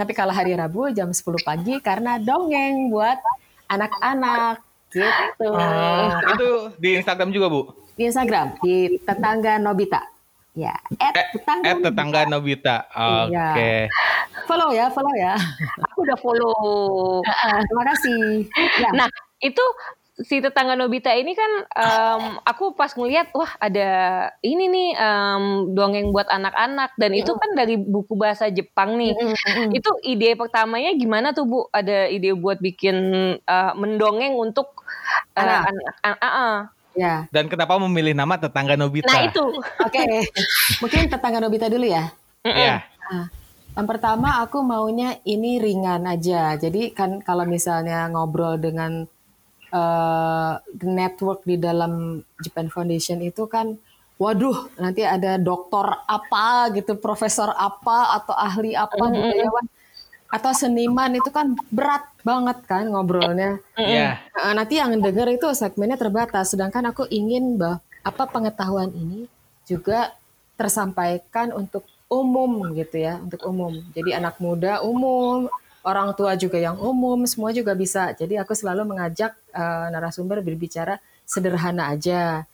[0.00, 3.20] Tapi kalau hari Rabu jam 10 pagi karena dongeng buat
[3.68, 5.52] anak-anak gitu.
[5.52, 6.48] Ah, itu
[6.80, 7.60] di Instagram juga, Bu?
[7.94, 10.00] Di Instagram di tetangga Nobita.
[10.50, 11.64] Ya, at Eh, tetangga.
[11.68, 12.76] eh, tetangga Nobita.
[12.90, 13.30] Oke.
[13.30, 13.86] Iya.
[14.48, 15.36] Follow ya, follow ya.
[15.92, 17.20] Aku udah follow.
[17.62, 18.48] Terima kasih.
[18.80, 18.90] Ya.
[18.96, 19.06] Nah,
[19.38, 19.62] itu
[20.24, 23.88] si tetangga Nobita ini kan em, aku pas ngeliat wah ada
[24.44, 29.16] ini nih em, dongeng buat anak-anak dan itu kan dari buku bahasa Jepang nih.
[29.72, 31.60] Itu ide pertamanya gimana tuh Bu?
[31.72, 32.96] Ada ide buat bikin
[33.40, 34.84] eh, mendongeng untuk
[35.34, 35.72] eh, Anak.
[35.72, 35.94] anak.
[36.04, 36.58] an- ah.
[36.90, 37.30] Ya.
[37.30, 39.08] Dan kenapa memilih nama tetangga Nobita?
[39.08, 39.44] Nah itu.
[39.86, 40.26] Oke.
[40.82, 42.10] Mungkin tetangga Nobita dulu ya.
[42.42, 42.82] Ya.
[43.10, 43.30] Nah,
[43.78, 46.58] yang pertama aku maunya ini ringan aja.
[46.58, 49.06] Jadi kan kalau misalnya ngobrol dengan
[49.70, 53.78] eh, network di dalam Japan Foundation itu kan,
[54.20, 59.66] waduh nanti ada doktor apa gitu, profesor apa atau ahli apa budayawan
[60.30, 63.58] atau seniman itu kan berat banget kan ngobrolnya.
[63.74, 64.22] Ya.
[64.30, 69.26] Nah, nanti yang denger itu segmennya terbatas, sedangkan aku ingin bah apa pengetahuan ini
[69.66, 70.14] juga
[70.54, 73.74] tersampaikan untuk umum gitu ya, untuk umum.
[73.90, 75.50] Jadi anak muda umum,
[75.86, 78.12] orang tua juga yang umum, semua juga bisa.
[78.12, 82.44] Jadi aku selalu mengajak eh, narasumber berbicara sederhana aja.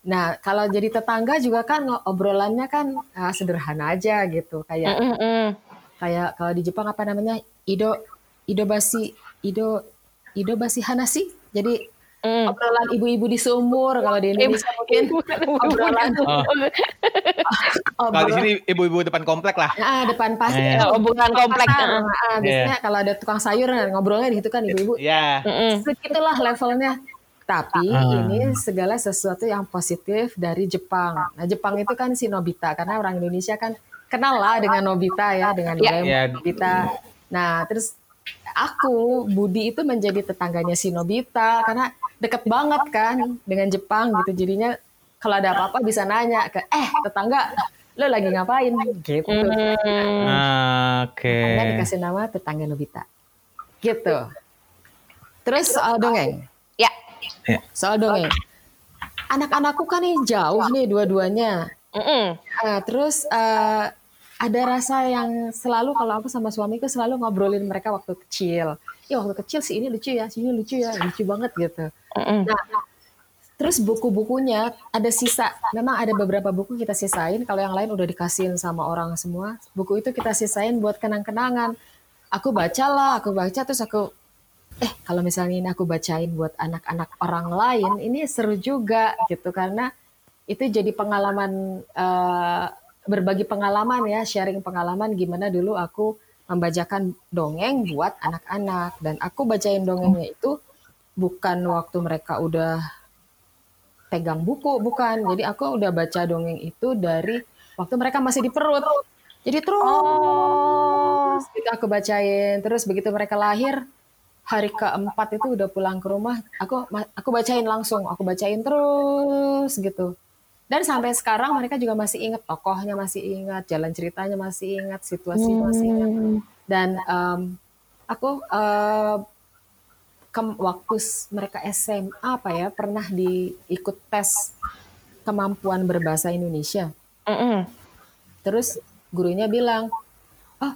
[0.00, 5.52] Nah, kalau jadi tetangga juga kan obrolannya kan ah, sederhana aja gitu, kayak Mm-mm.
[6.00, 7.36] kayak kalau di Jepang apa namanya
[7.68, 8.00] ido
[8.48, 9.12] ido basi
[9.44, 9.84] ido
[10.32, 11.86] ido basi hanasi jadi
[12.20, 12.46] Mm.
[12.46, 15.02] obrolan ibu-ibu di sumur kalau di Indonesia mungkin
[15.64, 16.10] obrolan
[17.96, 18.08] Oh.
[18.08, 19.72] Kalau di sini ibu-ibu depan komplek lah.
[19.74, 20.80] ah, depan pasar Eh.
[20.86, 21.64] Obrolan komplek.
[21.66, 22.00] ah.
[22.00, 25.40] Ah, biasanya kalau ada tukang sayur ngobrolnya di situ kan ibu-ibu Ya.
[25.42, 25.80] Mm-mm.
[25.80, 27.00] segitulah levelnya
[27.42, 28.04] tapi Ah.
[28.22, 33.16] ini segala sesuatu yang positif dari Jepang nah Jepang itu kan si Nobita karena orang
[33.16, 33.74] Indonesia kan
[34.06, 35.82] kenal lah dengan Nobita ya dengan Ya.
[35.90, 36.20] Doraemon, Ya.
[36.28, 36.74] Nobita
[37.28, 37.94] nah terus
[38.54, 44.44] aku Budi itu menjadi tetangganya si Nobita karena deket banget kan dengan Jepang gitu.
[44.44, 44.76] Jadinya
[45.20, 47.52] kalau ada apa-apa bisa nanya ke eh tetangga
[47.98, 48.72] lo lagi ngapain?
[49.04, 49.28] Gitu.
[49.28, 50.24] Mm.
[50.28, 51.28] Ah, Oke.
[51.28, 53.02] Anda dikasih nama tetangga Nobita.
[53.80, 54.16] Gitu.
[55.44, 56.44] Terus soal dongeng.
[56.76, 56.90] Ya.
[57.76, 58.30] soal dongeng.
[59.30, 61.70] Anak-anakku kan nih jauh nih dua-duanya.
[61.90, 62.38] Mm-mm.
[62.38, 63.84] Nah, terus eh,
[64.40, 68.80] ada rasa yang selalu kalau aku sama suamiku selalu ngobrolin mereka waktu kecil.
[69.04, 71.92] Ya waktu kecil si ini lucu ya, si ini lucu ya, lucu banget gitu.
[72.16, 72.48] Mm-mm.
[72.48, 72.64] Nah,
[73.60, 75.52] terus buku-bukunya ada sisa.
[75.76, 77.44] Memang ada beberapa buku kita sisain.
[77.44, 79.60] Kalau yang lain udah dikasihin sama orang semua.
[79.76, 81.76] Buku itu kita sisain buat kenang-kenangan.
[82.32, 84.08] Aku baca lah, aku baca terus aku
[84.80, 89.92] eh kalau misalnya ini aku bacain buat anak-anak orang lain, ini seru juga gitu karena
[90.48, 92.66] itu jadi pengalaman eh,
[93.10, 96.14] berbagi pengalaman ya, sharing pengalaman gimana dulu aku
[96.46, 100.62] membacakan dongeng buat anak-anak dan aku bacain dongengnya itu
[101.18, 102.78] bukan waktu mereka udah
[104.10, 105.22] pegang buku, bukan.
[105.34, 107.42] Jadi aku udah baca dongeng itu dari
[107.78, 108.82] waktu mereka masih di perut.
[109.46, 111.40] Jadi terus Oh.
[111.56, 113.86] gitu aku bacain, terus begitu mereka lahir,
[114.44, 116.84] hari keempat itu udah pulang ke rumah, aku
[117.16, 120.18] aku bacain langsung, aku bacain terus gitu.
[120.70, 125.50] Dan sampai sekarang mereka juga masih ingat tokohnya, masih ingat jalan ceritanya, masih ingat situasi,
[125.50, 126.10] masih ingat.
[126.70, 127.40] Dan um,
[128.06, 129.18] aku uh,
[130.30, 130.96] ke waktu
[131.34, 134.54] mereka SMA apa ya pernah diikut tes
[135.26, 136.94] kemampuan berbahasa Indonesia.
[137.26, 137.58] Mm -mm.
[138.46, 138.78] Terus
[139.10, 139.90] gurunya bilang,
[140.62, 140.74] oh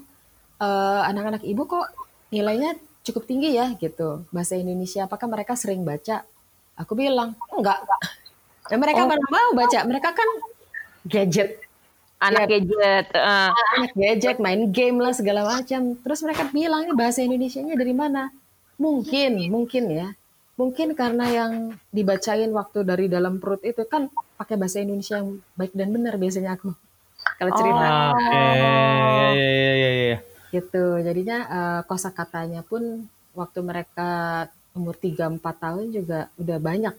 [0.58, 1.86] uh, anak-anak ibu kok
[2.34, 2.74] nilainya
[3.06, 5.06] cukup tinggi ya gitu bahasa Indonesia.
[5.06, 6.26] Apakah mereka sering baca?
[6.74, 7.78] Aku bilang enggak.
[8.70, 9.08] Dan mereka oh.
[9.08, 9.80] mana mau baca?
[9.84, 10.28] Mereka kan
[11.04, 11.64] gadget
[12.24, 13.50] anak ya, gadget, uh.
[13.52, 15.98] anak gadget, main game lah segala macam.
[16.00, 18.32] Terus mereka bilang ini bahasa Indonesia-nya dari mana?
[18.80, 20.08] Mungkin, mungkin ya.
[20.54, 21.52] Mungkin karena yang
[21.90, 24.06] dibacain waktu dari dalam perut itu kan
[24.38, 26.70] pakai bahasa Indonesia yang baik dan benar biasanya aku.
[27.34, 27.84] Kalau cerita.
[27.90, 29.34] Oh, Oke, okay.
[29.34, 30.18] ya, ya, ya, ya.
[30.54, 30.84] Gitu.
[31.02, 34.10] Jadinya uh, kosakatanya pun waktu mereka
[34.78, 36.94] umur 3 4 tahun juga udah banyak.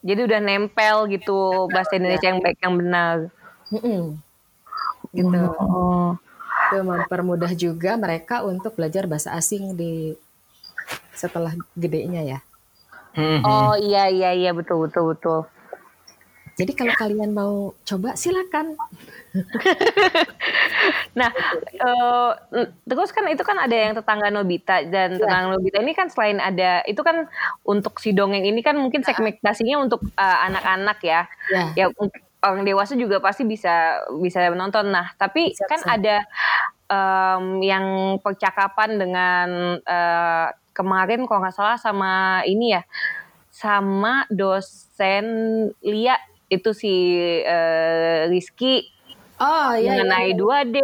[0.00, 3.16] Jadi udah nempel gitu bahasa Indonesia yang baik yang benar.
[3.68, 4.02] Mm -mm.
[5.12, 5.40] Gitu.
[5.60, 6.16] Oh.
[6.70, 10.16] Itu mempermudah juga mereka untuk belajar bahasa asing di
[11.12, 12.38] setelah gedenya ya.
[13.18, 13.42] Mm-hmm.
[13.42, 15.40] Oh iya iya iya betul betul betul.
[16.60, 18.76] Jadi kalau kalian mau coba silakan.
[21.18, 21.30] nah,
[21.80, 22.30] uh,
[22.84, 25.24] terus kan itu kan ada yang tetangga Nobita dan ya.
[25.24, 27.24] tetangga Nobita ini kan selain ada itu kan
[27.64, 31.24] untuk si dongeng ini kan mungkin segmentasinya untuk uh, anak-anak ya.
[31.48, 31.86] Ya, ya
[32.44, 34.92] orang dewasa juga pasti bisa bisa menonton.
[34.92, 35.92] Nah, tapi bisa, kan bisa.
[35.96, 36.16] ada
[36.92, 39.48] um, yang percakapan dengan
[39.80, 42.82] uh, kemarin kalau nggak salah sama ini ya
[43.50, 45.26] sama dosen
[45.82, 46.16] Lia
[46.50, 46.92] itu si
[47.46, 49.00] uh, Rizky
[49.40, 50.68] Oh iya, mengenai iya, iya.
[50.68, 50.78] 2D,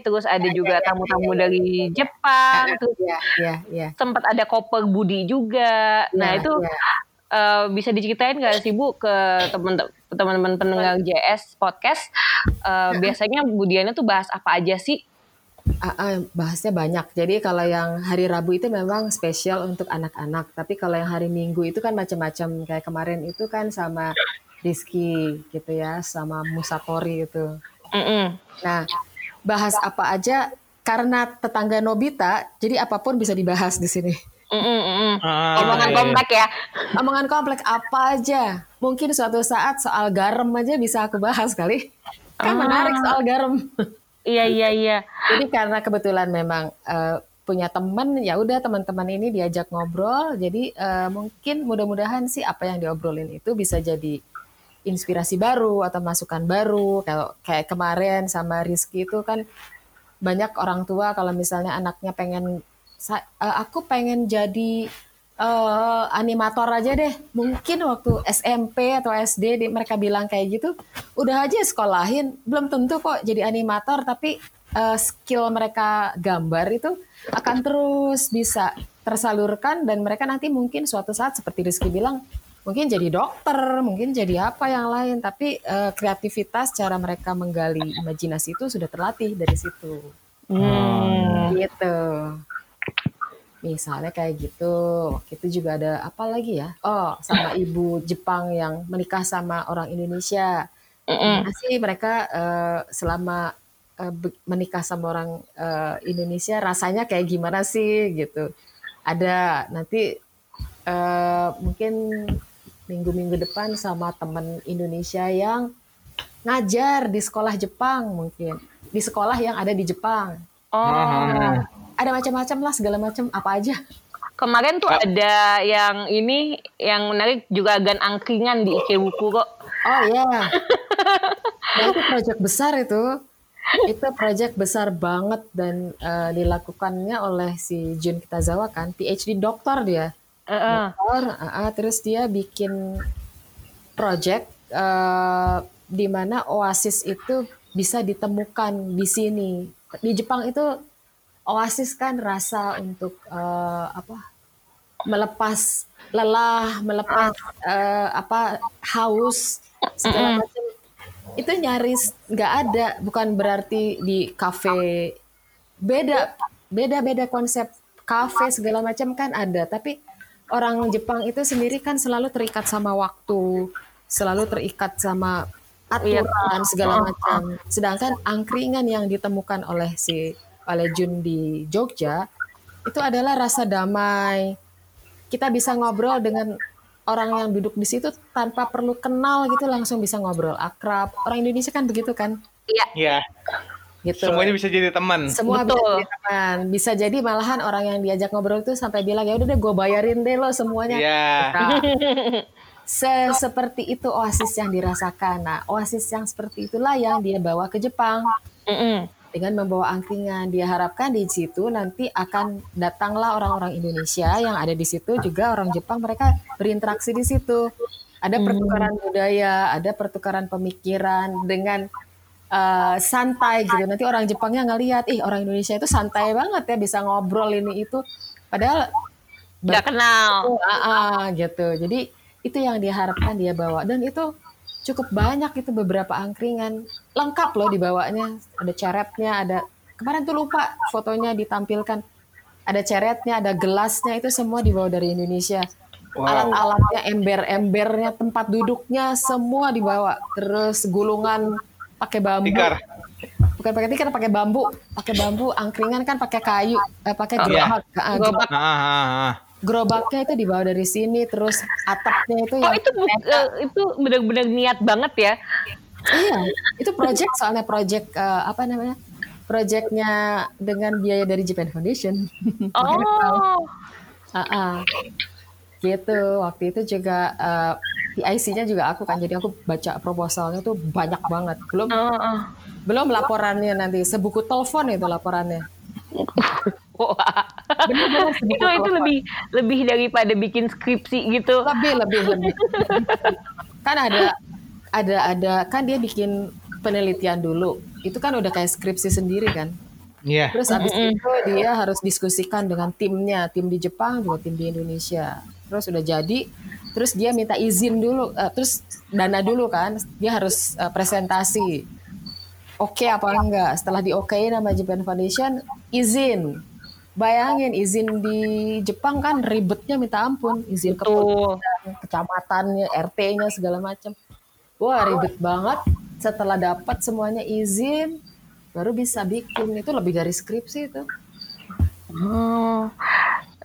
[0.00, 3.54] terus ada iya, juga iya, tamu-tamu iya, iya, dari iya, Jepang, iya, terus iya, iya,
[3.68, 3.88] iya.
[4.00, 6.08] sempat ada Koper Budi juga.
[6.16, 6.80] Nah iya, itu iya.
[7.28, 9.12] Uh, bisa diceritain nggak sih Bu ke
[9.52, 12.08] teman-teman pendengar JS podcast?
[12.64, 15.04] Uh, biasanya Budiana tuh bahas apa aja sih?
[15.84, 17.12] Uh, uh, bahasnya banyak.
[17.12, 20.56] Jadi kalau yang hari Rabu itu memang spesial untuk anak-anak.
[20.56, 22.64] Tapi kalau yang hari Minggu itu kan macam-macam.
[22.64, 24.16] Kayak kemarin itu kan sama
[24.62, 27.58] Rizky gitu ya, sama Musatori itu.
[27.94, 28.24] Mm -mm.
[28.64, 28.82] Nah,
[29.46, 30.50] bahas apa aja
[30.82, 34.14] karena tetangga Nobita, jadi apa pun bisa dibahas di sini.
[34.48, 35.96] Mm -mm, Ah, Omongan iya.
[36.00, 36.46] komplek ya.
[36.96, 38.64] Omongan komplek apa aja.
[38.80, 41.92] Mungkin suatu saat soal garam aja bisa aku bahas kali.
[42.40, 42.58] Kan ah.
[42.64, 43.60] menarik soal garam.
[44.24, 44.98] Iya iya iya.
[45.32, 47.16] Jadi karena kebetulan memang uh,
[47.48, 50.36] punya teman, ya udah teman-teman ini diajak ngobrol.
[50.36, 54.20] Jadi uh, mungkin mudah-mudahan sih apa yang diobrolin itu bisa jadi
[54.88, 57.04] inspirasi baru atau masukan baru.
[57.04, 59.44] Kalau kayak kemarin sama Rizky itu kan
[60.18, 62.64] banyak orang tua kalau misalnya anaknya pengen
[63.06, 64.90] uh, aku pengen jadi
[65.38, 67.14] uh, animator aja deh.
[67.32, 70.68] Mungkin waktu SMP atau SD mereka bilang kayak gitu,
[71.14, 72.34] udah aja sekolahin.
[72.42, 74.42] Belum tentu kok jadi animator, tapi
[74.74, 76.90] uh, skill mereka gambar itu
[77.30, 78.74] akan terus bisa
[79.06, 82.20] tersalurkan dan mereka nanti mungkin suatu saat seperti Rizky bilang
[82.68, 88.52] mungkin jadi dokter, mungkin jadi apa yang lain, tapi uh, kreativitas cara mereka menggali imajinasi
[88.52, 90.04] itu sudah terlatih dari situ.
[90.52, 91.56] Hmm.
[91.56, 91.96] Gitu.
[93.64, 94.76] Misalnya kayak gitu.
[95.32, 96.76] Itu juga ada apa lagi ya?
[96.84, 100.68] Oh, sama ibu Jepang yang menikah sama orang Indonesia.
[101.08, 103.56] Gimana sih mereka uh, selama
[103.96, 104.12] uh,
[104.44, 108.52] menikah sama orang uh, Indonesia rasanya kayak gimana sih gitu.
[109.08, 110.20] Ada nanti
[110.84, 112.28] uh, mungkin
[112.88, 115.70] minggu-minggu depan sama teman Indonesia yang
[116.42, 118.56] ngajar di sekolah Jepang mungkin.
[118.88, 120.40] Di sekolah yang ada di Jepang.
[120.72, 121.54] Oh.
[121.94, 123.76] Ada macam-macam lah segala macam apa aja.
[124.38, 125.02] Kemarin tuh ah.
[125.02, 129.48] ada yang ini yang menarik juga agan angkringan di Ikebuku kok.
[129.86, 130.26] Oh iya.
[131.68, 133.02] Nah, itu proyek besar itu.
[133.86, 140.10] Itu proyek besar banget dan uh, dilakukannya oleh si Jun Kitazawa kan PhD doktor dia
[140.48, 140.84] uh -uh.
[140.96, 142.98] doktor uh, uh, terus dia bikin
[143.92, 149.52] proyek uh, di mana oasis itu bisa ditemukan di sini.
[150.00, 150.62] Di Jepang itu
[151.48, 154.32] oasis kan rasa untuk uh, apa
[155.08, 157.32] melepas lelah, melepas
[157.64, 158.60] uh, apa
[158.92, 159.64] haus
[159.96, 160.64] segala macam.
[161.38, 165.16] Itu nyaris nggak ada bukan berarti di kafe.
[165.78, 166.36] Beda
[166.68, 167.72] beda beda konsep
[168.04, 170.00] kafe segala macam kan ada tapi
[170.48, 173.68] orang Jepang itu sendiri kan selalu terikat sama waktu
[174.08, 175.44] selalu terikat sama
[175.88, 180.36] aturan segala macam sedangkan angkringan yang ditemukan oleh si
[180.68, 182.28] oleh Jun di Jogja
[182.88, 184.56] itu adalah rasa damai,
[185.28, 186.56] kita bisa ngobrol dengan
[187.04, 191.12] orang yang duduk di situ tanpa perlu kenal gitu langsung bisa ngobrol akrab.
[191.28, 192.40] Orang Indonesia kan begitu kan?
[192.96, 193.20] Iya.
[194.14, 194.24] Gitu.
[194.24, 195.28] Semuanya bisa jadi teman.
[195.28, 195.92] Semua bisa Betul.
[195.92, 196.56] jadi teman.
[196.72, 200.24] Bisa jadi malahan orang yang diajak ngobrol itu sampai bilang ya udah deh gue bayarin
[200.24, 200.96] deh lo semuanya.
[200.96, 201.32] Iya.
[201.52, 201.70] Nah,
[202.88, 205.44] se- seperti itu oasis yang dirasakan.
[205.44, 208.24] Nah, oasis yang seperti itulah yang dia bawa ke Jepang
[208.64, 209.04] Mm-mm.
[209.28, 210.48] dengan membawa angkringan.
[210.48, 215.68] Dia harapkan di situ nanti akan datanglah orang-orang Indonesia yang ada di situ juga orang
[215.76, 217.68] Jepang mereka berinteraksi di situ.
[218.18, 221.86] Ada pertukaran budaya, ada pertukaran pemikiran dengan
[222.48, 223.84] eh, santai gitu.
[223.84, 228.00] Nanti orang Jepangnya ngelihat, ih orang Indonesia itu santai banget ya bisa ngobrol ini itu.
[228.48, 228.88] Padahal
[229.58, 230.54] Nggak kenal.
[230.62, 231.66] Ah, ah, gitu.
[231.82, 232.10] Jadi
[232.46, 234.30] itu yang diharapkan dia bawa dan itu
[234.86, 238.38] cukup banyak itu beberapa angkringan lengkap loh dibawanya.
[238.54, 239.58] Ada ceretnya, ada
[239.98, 242.00] kemarin tuh lupa fotonya ditampilkan.
[242.68, 245.64] Ada ceretnya, ada gelasnya itu semua dibawa dari Indonesia.
[246.18, 250.20] Alat-alatnya, ember-embernya, tempat duduknya semua dibawa.
[250.36, 251.56] Terus gulungan
[251.98, 252.46] pakai bambu.
[252.48, 252.72] Tikar.
[253.58, 254.70] Bukan pakai tikar, pakai bambu.
[254.94, 257.66] Pakai bambu, angkringan kan pakai kayu, eh, pakai iya.
[257.66, 257.82] gerobak.
[257.98, 258.48] Ah, Gerobak.
[258.48, 259.34] Ah, ah, ah.
[259.58, 264.46] gerobaknya itu dibawa dari sini terus atapnya itu Oh yang itu bu- eh, itu benar-benar
[264.46, 265.32] niat banget ya.
[266.14, 266.38] iya
[266.78, 268.94] itu project soalnya project eh, apa namanya
[269.50, 270.10] projectnya
[270.62, 272.30] dengan biaya dari Japan Foundation
[272.78, 273.66] Oh.
[274.30, 274.74] Ah, ah.
[275.78, 277.74] Gitu waktu itu juga eh,
[278.18, 282.40] PIC-nya juga aku kan jadi aku baca proposalnya tuh banyak banget belum Oh, oh.
[282.82, 285.62] belum laporannya nanti sebuku telepon itu laporannya
[286.98, 287.46] Wah.
[288.42, 289.18] itu itu lebih
[289.54, 291.62] lebih daripada bikin skripsi gitu.
[291.62, 292.52] lebih lebih lebih
[293.86, 294.34] kan ada
[294.90, 296.50] ada ada kan dia bikin
[296.82, 299.70] penelitian dulu itu kan udah kayak skripsi sendiri kan
[300.26, 300.50] Iya.
[300.50, 305.38] terus habis itu dia harus diskusikan dengan timnya tim di Jepang juga tim di Indonesia
[305.68, 306.48] terus udah jadi
[306.96, 311.84] terus dia minta izin dulu eh, terus dana dulu kan dia harus eh, presentasi
[312.80, 315.62] oke apa enggak setelah di oke nama Japan Foundation
[315.94, 316.64] izin
[317.18, 318.38] bayangin izin di
[318.86, 321.10] Jepang kan ribetnya minta ampun izin ke
[322.06, 324.14] kecamatannya, RT-nya segala macam.
[324.78, 325.82] Wah ribet banget.
[326.22, 328.22] Setelah dapat semuanya izin,
[328.70, 331.02] baru bisa bikin itu lebih dari skripsi itu.
[332.08, 332.88] Oh.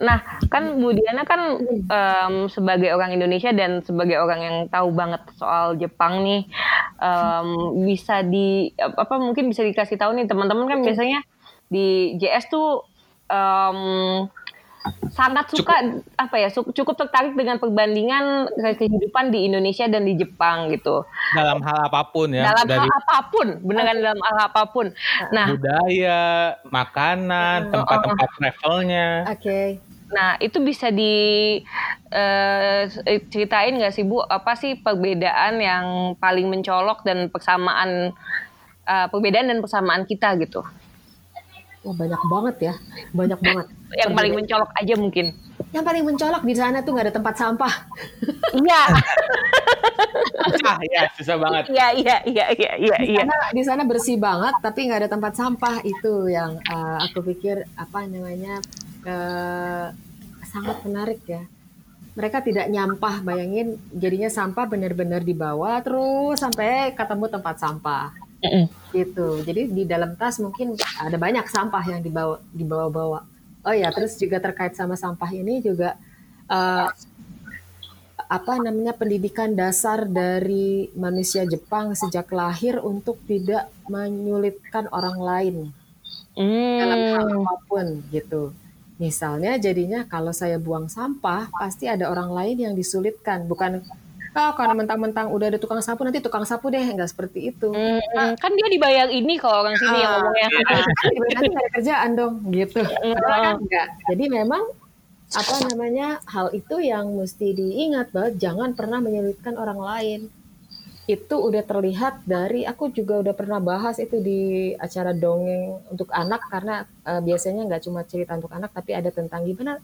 [0.04, 0.20] Nah,
[0.52, 5.80] kan Bu Diana kan em, sebagai orang Indonesia dan sebagai orang yang tahu banget soal
[5.80, 6.44] Jepang nih,
[7.00, 7.48] em,
[7.88, 11.24] bisa di apa mungkin bisa dikasih tahu nih teman-teman kan biasanya
[11.72, 12.84] di JS tuh
[13.32, 14.28] em,
[15.16, 21.08] sangat suka apa ya cukup tertarik dengan perbandingan kehidupan di Indonesia dan di Jepang gitu
[21.32, 22.52] Dalam hal apa pun ya.
[22.52, 24.92] dalam dari hal apa pun beneran dalam hal apa pun
[25.32, 29.24] nah budaya, makanan, tempat-tempat travelnya.
[29.30, 29.80] Oke.
[30.14, 32.14] Nah, itu bisa diceritain
[33.74, 38.14] nggak sih Bu, apa sih perbedaan yang paling mencolok dan persamaan
[38.86, 40.62] eh, perbedaan dan persamaan kita gitu?
[41.84, 42.74] Wah banyak banget ya,
[43.12, 43.68] banyak banget.
[43.92, 45.26] Yang paling mencolok aja mungkin.
[45.76, 47.74] Yang paling mencolok di sana tuh nggak ada tempat sampah.
[48.54, 48.82] Iya,
[50.62, 51.74] Ah, ya susah banget.
[51.74, 53.26] iya, iya, iya, iya, iya, Di iya.
[53.26, 57.66] sana, di sana bersih banget, tapi nggak ada tempat sampah itu yang eh, aku pikir
[57.74, 58.62] apa namanya
[59.04, 59.88] eh,
[60.46, 61.42] sangat menarik ya.
[62.14, 68.14] Mereka tidak nyampah, bayangin jadinya sampah benar-benar dibawa terus sampai ketemu tempat sampah
[68.44, 68.66] Mm-mm.
[68.92, 69.28] gitu.
[69.48, 73.20] Jadi di dalam tas mungkin ada banyak sampah yang dibawa dibawa-bawa.
[73.64, 75.96] Oh ya, terus juga terkait sama sampah ini juga
[76.52, 76.88] eh,
[78.28, 85.56] apa namanya pendidikan dasar dari manusia Jepang sejak lahir untuk tidak menyulitkan orang lain
[86.34, 87.46] dalam hal Hmm.
[87.46, 88.44] apa pun gitu.
[88.98, 93.86] Misalnya jadinya kalau saya buang sampah pasti ada orang lain yang disulitkan, bukan
[94.34, 97.70] oh karena mentang-mentang udah ada tukang sapu nanti tukang sapu deh nggak seperti itu.
[97.70, 98.30] Mm-mm.
[98.38, 100.48] Kan dia dibayar ini kalau orang sini yang Ah, ngomongnya.
[101.34, 102.82] nanti nggak ada kerjaan dong gitu.
[102.82, 103.88] Padahal kan enggak.
[104.10, 104.64] Jadi memang
[105.34, 110.22] apa namanya hal itu yang mesti diingat bahwa jangan pernah menyulitkan orang lain.
[111.04, 116.48] Itu udah terlihat dari aku juga udah pernah bahas itu di acara dongeng untuk anak
[116.48, 119.84] karena eh, biasanya nggak cuma cerita untuk anak tapi ada tentang gimana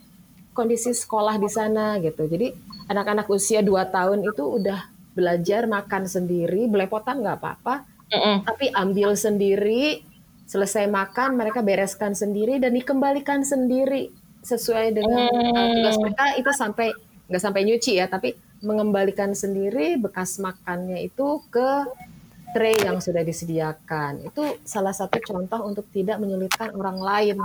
[0.60, 2.28] kondisi sekolah di sana gitu.
[2.28, 2.52] Jadi
[2.92, 4.80] anak-anak usia 2 tahun itu udah
[5.16, 8.36] belajar makan sendiri, belepotan nggak apa-apa, Mm-mm.
[8.44, 10.04] tapi ambil sendiri
[10.50, 14.10] selesai makan mereka bereskan sendiri dan dikembalikan sendiri
[14.42, 16.88] sesuai dengan uh, tugas mereka itu sampai
[17.30, 21.86] nggak sampai nyuci ya tapi mengembalikan sendiri bekas makannya itu ke
[22.50, 27.38] tray yang sudah disediakan itu salah satu contoh untuk tidak menyulitkan orang lain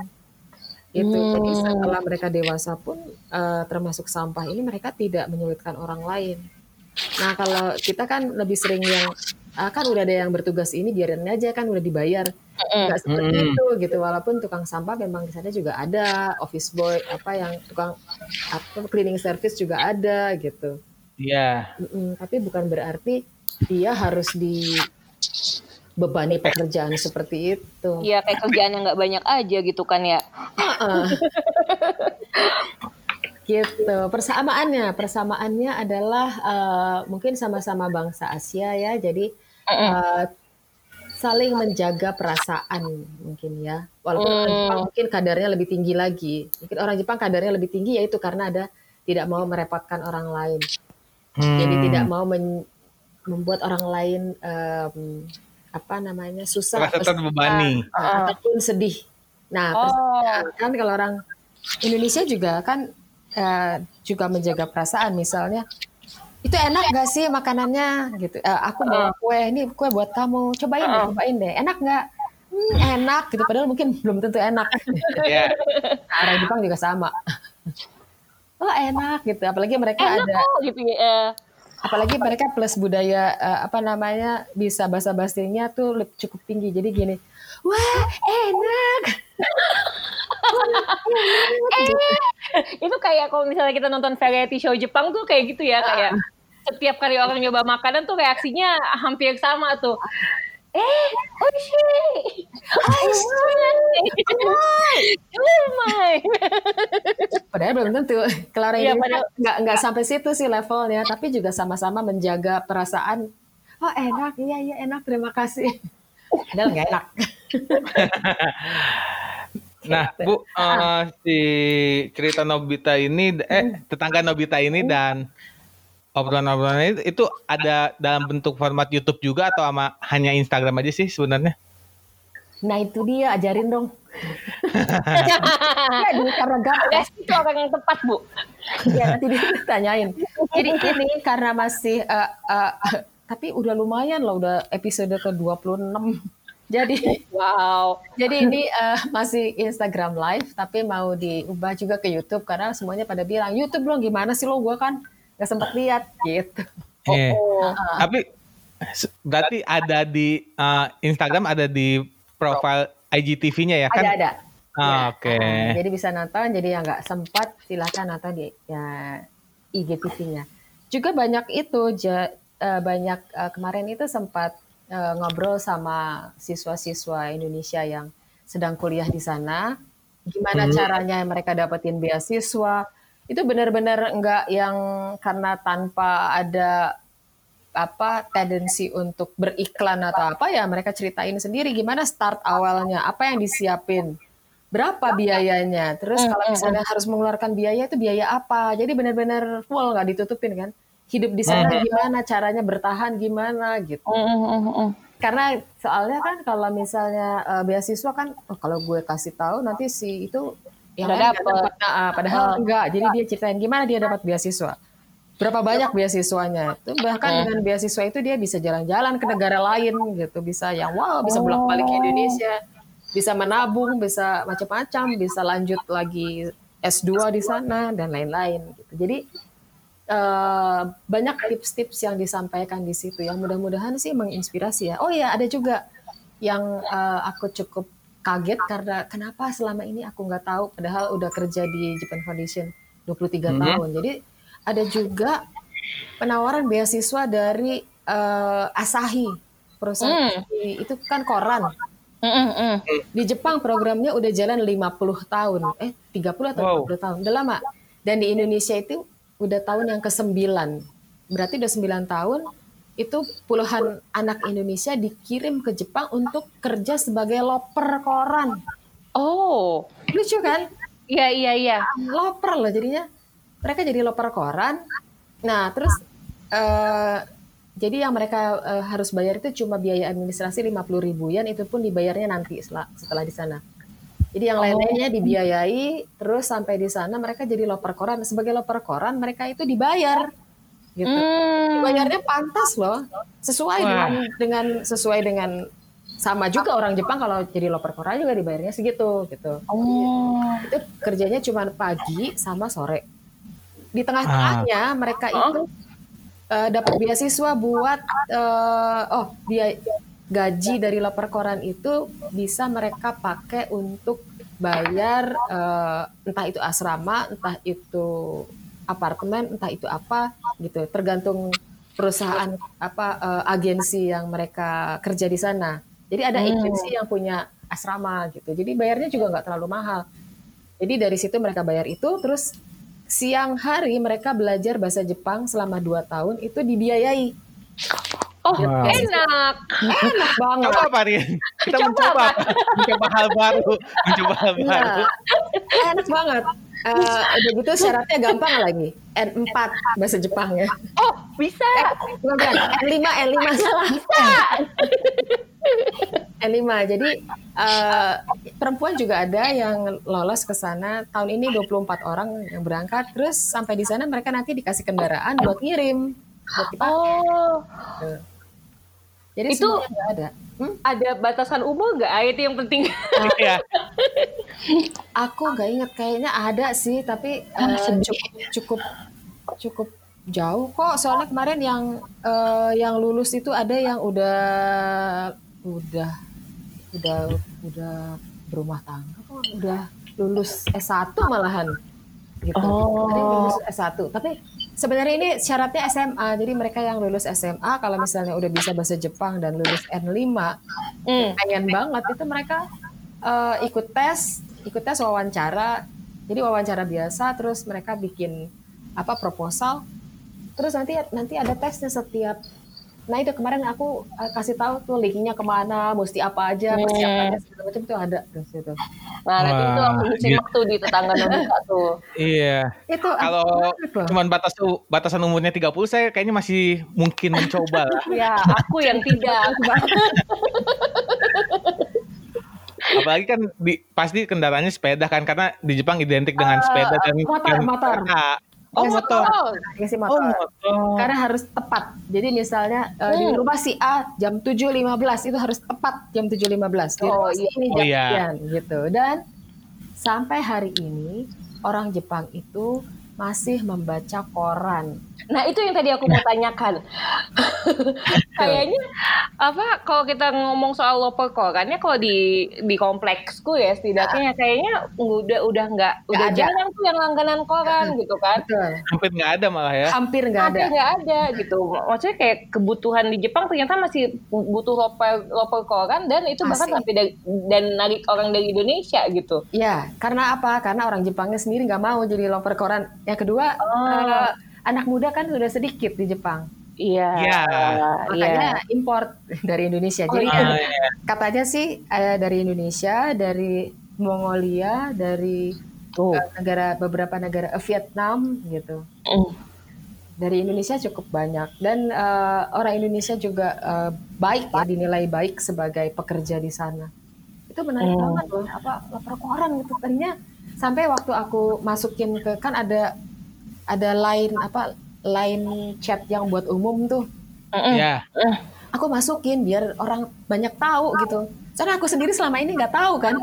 [0.95, 1.11] Gitu.
[1.11, 1.59] Jadi Hmm.
[1.59, 6.37] setelah mereka dewasa pun eh, termasuk sampah ini mereka tidak menyulitkan orang lain.
[7.19, 9.11] Nah kalau kita kan lebih sering yang
[9.59, 13.51] ah, kan udah ada yang bertugas ini biarin aja kan udah dibayar nggak seperti Mm-mm.
[13.51, 17.99] itu gitu walaupun tukang sampah memang di sana juga ada office boy apa yang tukang
[18.51, 20.79] apa cleaning service juga ada gitu
[21.15, 21.75] Iya.
[21.79, 23.23] Mm-mm, tapi bukan berarti
[23.71, 24.35] dia harus
[25.95, 30.19] dibebani pekerjaan seperti itu Iya kayak kerjaan yang nggak banyak aja gitu kan ya.
[30.55, 31.05] Heeh.
[33.45, 33.77] gitu
[34.09, 39.29] persamaannya persamaannya adalah eh, mungkin sama-sama bangsa Asia ya jadi
[39.65, 40.23] eh,
[41.15, 42.83] saling menjaga perasaan
[43.21, 44.57] mungkin ya walaupun orang Hmm.
[44.59, 48.63] Jepang mungkin kadarnya lebih tinggi lagi mungkin orang Jepang kadarnya lebih tinggi yaitu karena ada
[49.05, 50.61] tidak mau merepotkan orang lain
[51.35, 51.59] Hmm.
[51.59, 52.63] jadi tidak mau men-
[53.25, 55.27] membuat orang lain em,
[55.75, 57.83] apa namanya susah atau- terbebani.
[57.91, 58.95] uh, ataupun sedih.
[59.51, 60.41] Nah, Oh.
[60.55, 61.19] kan kalau orang
[61.83, 62.87] Indonesia juga kan
[63.35, 65.67] eh, juga menjaga perasaan misalnya
[66.39, 68.39] itu enak gak sih makanannya gitu.
[68.39, 71.53] Eh, aku bawa kue, ini kue buat kamu, cobain deh, cobain deh.
[71.57, 72.03] Enak nggak?
[72.47, 73.43] Hmm, enak gitu.
[73.43, 74.71] Padahal mungkin belum tentu enak.
[75.19, 75.51] Iya.
[76.07, 77.11] Nah, orang Jepang juga sama.
[78.55, 79.43] Oh enak gitu.
[79.43, 81.35] Apalagi mereka Enak ada kok gitu ya.
[81.85, 86.73] Apalagi mereka plus budaya eh, apa namanya bisa bahasa basinya tuh cukup tinggi.
[86.73, 87.15] Jadi gini
[87.65, 88.05] wah
[88.45, 89.03] enak.
[92.77, 96.13] Itu kayak kalau misalnya kita nonton variety show Jepang tuh kayak gitu ya kayak
[96.65, 99.97] setiap kali orang nyoba makanan tuh reaksinya hampir sama tuh.
[100.75, 101.09] Eh,
[101.39, 101.83] oishi,
[102.75, 103.27] oishi,
[105.39, 106.19] umai.
[107.47, 108.19] padahal belum tentu.
[108.51, 113.31] Kalau orang Iya, padahal- nggak nggak sampai situ sih levelnya tapi juga sama-sama menjaga perasaan.
[113.79, 114.35] Oh enak.
[114.35, 115.07] Iya iya enak.
[115.07, 115.79] Terima kasih.
[116.51, 117.05] Padahal nggak enak.
[119.85, 121.37] Nah, Bu, eh, si
[122.17, 125.29] cerita Nobita ini, eh, tetangga Nobita ini dan
[126.15, 131.07] obrolan-obrolan itu, itu ada dalam bentuk format YouTube juga atau sama hanya Instagram aja sih
[131.11, 131.59] sebenarnya?
[132.63, 133.87] nah itu dia ajarin dong
[136.15, 136.57] Jadi karena
[136.87, 138.23] Des itu orang yang tepat bu.
[138.95, 140.09] ya nanti dia tanyain.
[140.55, 142.71] Jadi ini karena masih eh, eh,
[143.27, 146.23] tapi udah lumayan loh udah episode ke 26.
[146.65, 146.97] Jadi
[147.29, 148.01] Wow.
[148.17, 153.21] jadi ini eh, masih Instagram live tapi mau diubah juga ke YouTube karena semuanya pada
[153.21, 155.03] bilang YouTube dong gimana sih lo gua kan
[155.35, 156.61] nggak sempat lihat gitu.
[157.05, 157.69] Eh, Oh.
[158.01, 158.25] Tapi
[158.91, 162.01] se- berarti ada di eh, Instagram ada di
[162.35, 164.03] profile IGTV-nya ya kan?
[164.03, 164.29] Ada ada.
[164.75, 165.31] Ah, Oke.
[165.31, 168.83] Ah, jadi bisa nonton jadi yang nggak sempat silakan nonton di ya,
[169.71, 170.43] IGTV-nya.
[170.89, 174.55] Juga banyak itu ja- eh, banyak eh, kemarin itu sempat
[174.85, 178.11] eh, ngobrol sama siswa-siswa Indonesia yang
[178.43, 179.79] sedang kuliah di sana.
[180.25, 182.85] Gimana caranya mereka dapetin beasiswa?
[183.25, 184.75] Itu benar-benar enggak yang
[185.17, 186.99] karena tanpa ada
[187.75, 193.37] apa tendensi untuk beriklan atau apa ya mereka ceritain sendiri gimana start awalnya apa yang
[193.43, 194.15] disiapin
[194.71, 195.95] berapa biayanya.
[195.99, 198.75] Terus kalau misalnya harus mengeluarkan biaya itu biaya apa?
[198.75, 200.69] Jadi benar-benar full nggak ditutupin kan?
[201.07, 204.03] Hidup di sana gimana caranya bertahan gimana gitu.
[205.15, 210.27] Karena soalnya kan kalau misalnya eh, beasiswa kan oh, kalau gue kasih tahu nanti si
[210.27, 210.59] itu
[210.95, 211.43] yang Udah dapet.
[211.43, 211.71] dapat.
[211.75, 214.79] Nah, ah, padahal enggak jadi dia ceritain gimana dia dapat beasiswa?
[215.35, 216.79] Berapa banyak beasiswanya?
[216.79, 220.39] Itu bahkan dengan beasiswa itu dia bisa jalan-jalan ke negara lain gitu.
[220.39, 222.53] Bisa yang wow bisa bolak-balik ke Indonesia.
[223.11, 225.05] Bisa menabung bisa macam-macam.
[225.19, 226.47] Bisa lanjut lagi
[226.79, 228.93] S2 di sana dan lain-lain gitu.
[228.95, 229.17] Jadi
[230.07, 233.19] eh, banyak tips-tips yang disampaikan di situ.
[233.19, 235.03] Yang mudah-mudahan sih menginspirasi ya.
[235.03, 235.83] Oh ya ada juga
[236.39, 237.91] yang eh, aku cukup
[238.25, 242.65] kaget karena kenapa selama ini aku nggak tahu padahal udah kerja di Japan Foundation
[243.05, 243.87] 23 tahun.
[243.93, 244.11] Jadi
[244.65, 245.31] ada juga
[246.17, 249.29] penawaran beasiswa dari eh, Asahi
[249.77, 251.69] perusahaan di- itu kan koran.
[253.11, 254.89] Di Jepang programnya udah jalan 50
[255.25, 255.61] tahun.
[255.77, 256.75] Eh 30 atau Wow.
[256.83, 257.15] 50 tahun.
[257.21, 257.57] Udah lama.
[258.01, 259.05] Dan di Indonesia itu
[259.35, 260.31] udah tahun yang ke-9
[261.27, 262.39] berarti udah 9 tahun
[262.95, 268.63] itu puluhan anak Indonesia dikirim ke Jepang untuk kerja sebagai loper koran.
[269.11, 269.87] Oh.
[270.15, 270.71] lucu kan?
[271.05, 271.77] Iya iya iya.
[271.99, 273.03] loper loh jadinya.
[273.59, 274.79] Mereka jadi loper koran.
[275.43, 275.91] Nah terus
[276.51, 277.19] eh,
[277.75, 281.83] jadi yang mereka eh, harus bayar itu cuma biaya administrasi 50 ribu yen itu pun
[281.83, 283.59] dibayarnya nanti setelah, setelah di sana.
[284.35, 286.07] Jadi yang lain-lainnya dibiayai.
[286.19, 288.23] Terus sampai di sana mereka jadi loper koran.
[288.23, 290.27] Sebagai loper koran mereka itu dibayar
[290.95, 291.83] gitu Hmm.
[291.83, 293.03] dibayarnya pantas loh
[293.43, 293.89] sesuai Wah.
[293.91, 295.51] dengan dengan sesuai dengan
[296.15, 300.39] sama juga orang Jepang kalau jadi loper koran juga dibayarnya segitu gitu Oh.
[300.63, 303.03] itu kerjanya cuma pagi sama sore.
[303.91, 305.67] Di tengah-tengahnya mereka itu
[306.47, 307.99] eh, dapat beasiswa buat
[308.31, 309.75] eh, oh dia
[310.25, 314.23] gaji dari lapor koran itu bisa mereka pakai untuk
[314.55, 318.07] bayar eh, entah itu asrama, entah itu
[318.85, 321.51] apartemen, entah itu apa gitu, tergantung
[321.95, 325.79] perusahaan apa eh, agensi yang mereka kerja di sana.
[326.05, 326.53] Jadi ada Hmm.
[326.53, 328.53] agensi yang punya asrama gitu.
[328.53, 330.01] Jadi bayarnya juga nggak terlalu mahal.
[330.75, 332.51] Jadi dari situ mereka bayar itu, terus
[333.05, 337.33] siang hari mereka belajar bahasa Jepang selama 2 tahun itu dibiayai.
[338.45, 338.85] Oh, Wow.
[338.85, 339.55] enak.
[339.81, 340.69] Enak banget.
[340.69, 341.27] Coba apa Rian?
[341.65, 342.45] Kita mencoba apa?
[342.77, 343.71] mencoba hal baru,
[344.05, 344.69] mencoba hal baru.
[344.69, 345.05] Nah,
[345.89, 346.43] enak banget.
[346.85, 348.89] Eh, udah gitu syaratnya gampang lagi.
[349.17, 349.57] N4
[349.97, 350.69] bahasa Jepangnya.
[351.01, 351.65] Oh, bisa.
[352.21, 352.53] Bukan, bukan.
[352.85, 353.89] N5, N5 salah.
[356.45, 356.69] N5.
[356.93, 357.09] Jadi
[357.57, 358.13] eh,
[358.61, 361.01] perempuan juga ada yang lolos ke sana.
[361.09, 363.17] Tahun ini 24 orang yang berangkat.
[363.17, 366.13] Terus sampai di sana mereka nanti dikasih kendaraan buat ngirim.
[366.45, 366.93] Buat dipakai.
[366.93, 367.65] Oh,
[369.35, 370.27] Jadi Itu- nggak ada.
[370.55, 370.79] Hmm?
[370.87, 372.07] ada batasan umur nggak?
[372.07, 372.87] Ah, Itu yang penting.
[373.39, 373.59] Iya.
[375.11, 378.79] Aku nggak inget kayaknya ada sih, tapi eh, cukup cukup
[379.59, 379.87] cukup
[380.25, 380.95] jauh kok.
[380.95, 381.83] Soalnya kemarin yang
[382.23, 384.39] eh, yang lulus itu ada yang udah
[385.67, 386.11] udah
[386.95, 387.19] udah
[387.67, 387.95] udah
[388.47, 389.81] berumah tangga kok, udah
[390.15, 391.67] lulus S1 malahan
[392.39, 392.55] gitu.
[392.55, 393.11] Oh.
[393.11, 394.39] Ada yang lulus S1, tapi
[394.75, 396.35] sebenarnya ini syaratnya SMA.
[396.35, 400.27] Jadi mereka yang lulus SMA kalau misalnya udah bisa bahasa Jepang dan lulus N5
[401.05, 401.37] Hmm.
[401.37, 402.65] pengen banget itu mereka
[403.21, 405.85] eh, ikut tes ikut tes wawancara
[406.25, 408.49] jadi wawancara biasa terus mereka bikin
[408.97, 409.85] apa proposal
[410.57, 412.41] terus nanti nanti ada tesnya setiap
[413.05, 416.83] nah itu kemarin aku eh, kasih tahu tuh linknya ke mana mesti apa aja Hmm.
[416.85, 418.73] persiapannya segala macam itu ada terus itu
[419.25, 421.97] Nah, nanti itu aku disimak tuh di tetangga Nobita tuh.
[422.13, 422.69] Iya.
[422.85, 423.73] itu Kalau
[424.05, 424.53] cuman batas
[424.85, 428.05] batasan umurnya 30 saya kayaknya masih mungkin mencoba lah.
[428.13, 429.49] Ya, aku yang tidak.
[432.85, 437.57] Apalagi kan di, pasti kendaraannya sepeda kan karena di Jepang identik dengan sepeda dan motor,
[437.65, 437.97] motor.
[438.75, 439.23] Oh, Kasih motor.
[439.75, 440.21] Ya sih Oh, motor.
[440.21, 440.95] motor.
[440.99, 441.83] Karena harus tepat.
[442.05, 443.37] Jadi misalnya eh, di Hmm.
[443.37, 446.91] rumah si A jam 7.15 itu harus tepat jam 7.15.
[446.93, 447.49] Di Oh, iya.
[447.49, 448.03] ini Oh, jam iya.
[448.03, 448.79] sekian gitu.
[448.89, 449.15] Dan
[449.95, 451.25] sampai hari ini
[451.61, 452.83] orang Jepang itu
[453.15, 454.99] masih membaca koran.
[455.25, 456.83] Nah, itu yang tadi aku mau tanyakan.
[458.37, 458.81] Kayaknya
[459.35, 465.39] apa kalau kita ngomong soal loper korannya kalau di di kompleksku ya setidaknya kayaknya udah
[465.43, 466.35] udah nggak udah ada.
[466.35, 468.43] jarang tuh yang langganan koran gitu kan.
[468.43, 468.69] Betul.
[468.91, 469.87] Hampir nggak ada malah ya.
[469.91, 470.59] Hampir nggak ada.
[470.61, 471.57] Hampir nggak ada gitu.
[471.73, 476.75] Maksudnya kayak kebutuhan di Jepang ternyata masih butuh loper loper koran dan itu bahkan Masih.
[476.79, 477.09] sampai dari,
[477.51, 479.43] dan narik orang dari Indonesia gitu.
[479.51, 480.59] Ya, karena apa?
[480.59, 482.87] Karena orang Jepangnya sendiri nggak mau jadi loper koran.
[483.03, 483.87] Yang kedua, Oh.
[483.91, 484.29] eh,
[484.65, 486.49] anak muda kan sudah sedikit di Jepang.
[486.75, 487.09] Iya.
[487.23, 487.39] Iya.
[488.11, 490.03] Makanya import dari Indonesia.
[490.09, 490.43] Oh, Jadi iya.
[490.43, 490.87] Ah, iya.
[491.07, 495.55] katanya sih eh, dari Indonesia, dari Mongolia, dari
[495.95, 496.11] Tuh.
[496.17, 498.83] eh, negara beberapa negara eh, Vietnam gitu.
[499.07, 499.29] Mm.
[500.15, 505.87] Dari Indonesia cukup banyak dan eh, orang Indonesia juga eh, baik ya dinilai baik sebagai
[505.91, 506.87] pekerja di sana.
[507.51, 508.03] Itu menarik Hmm.
[508.11, 509.75] banget loh, apa lapor koran gitu.
[509.79, 510.11] Tadinya
[510.59, 512.95] sampai waktu aku masukin ke kan ada
[513.65, 515.45] ada line apa line
[515.81, 517.03] chat yang buat umum tuh.
[517.51, 517.75] Mm-mm.
[517.77, 518.05] Ya.
[518.71, 521.29] Aku masukin biar orang banyak tahu gitu.
[521.53, 523.15] Soalnya aku sendiri selama ini nggak tahu kan.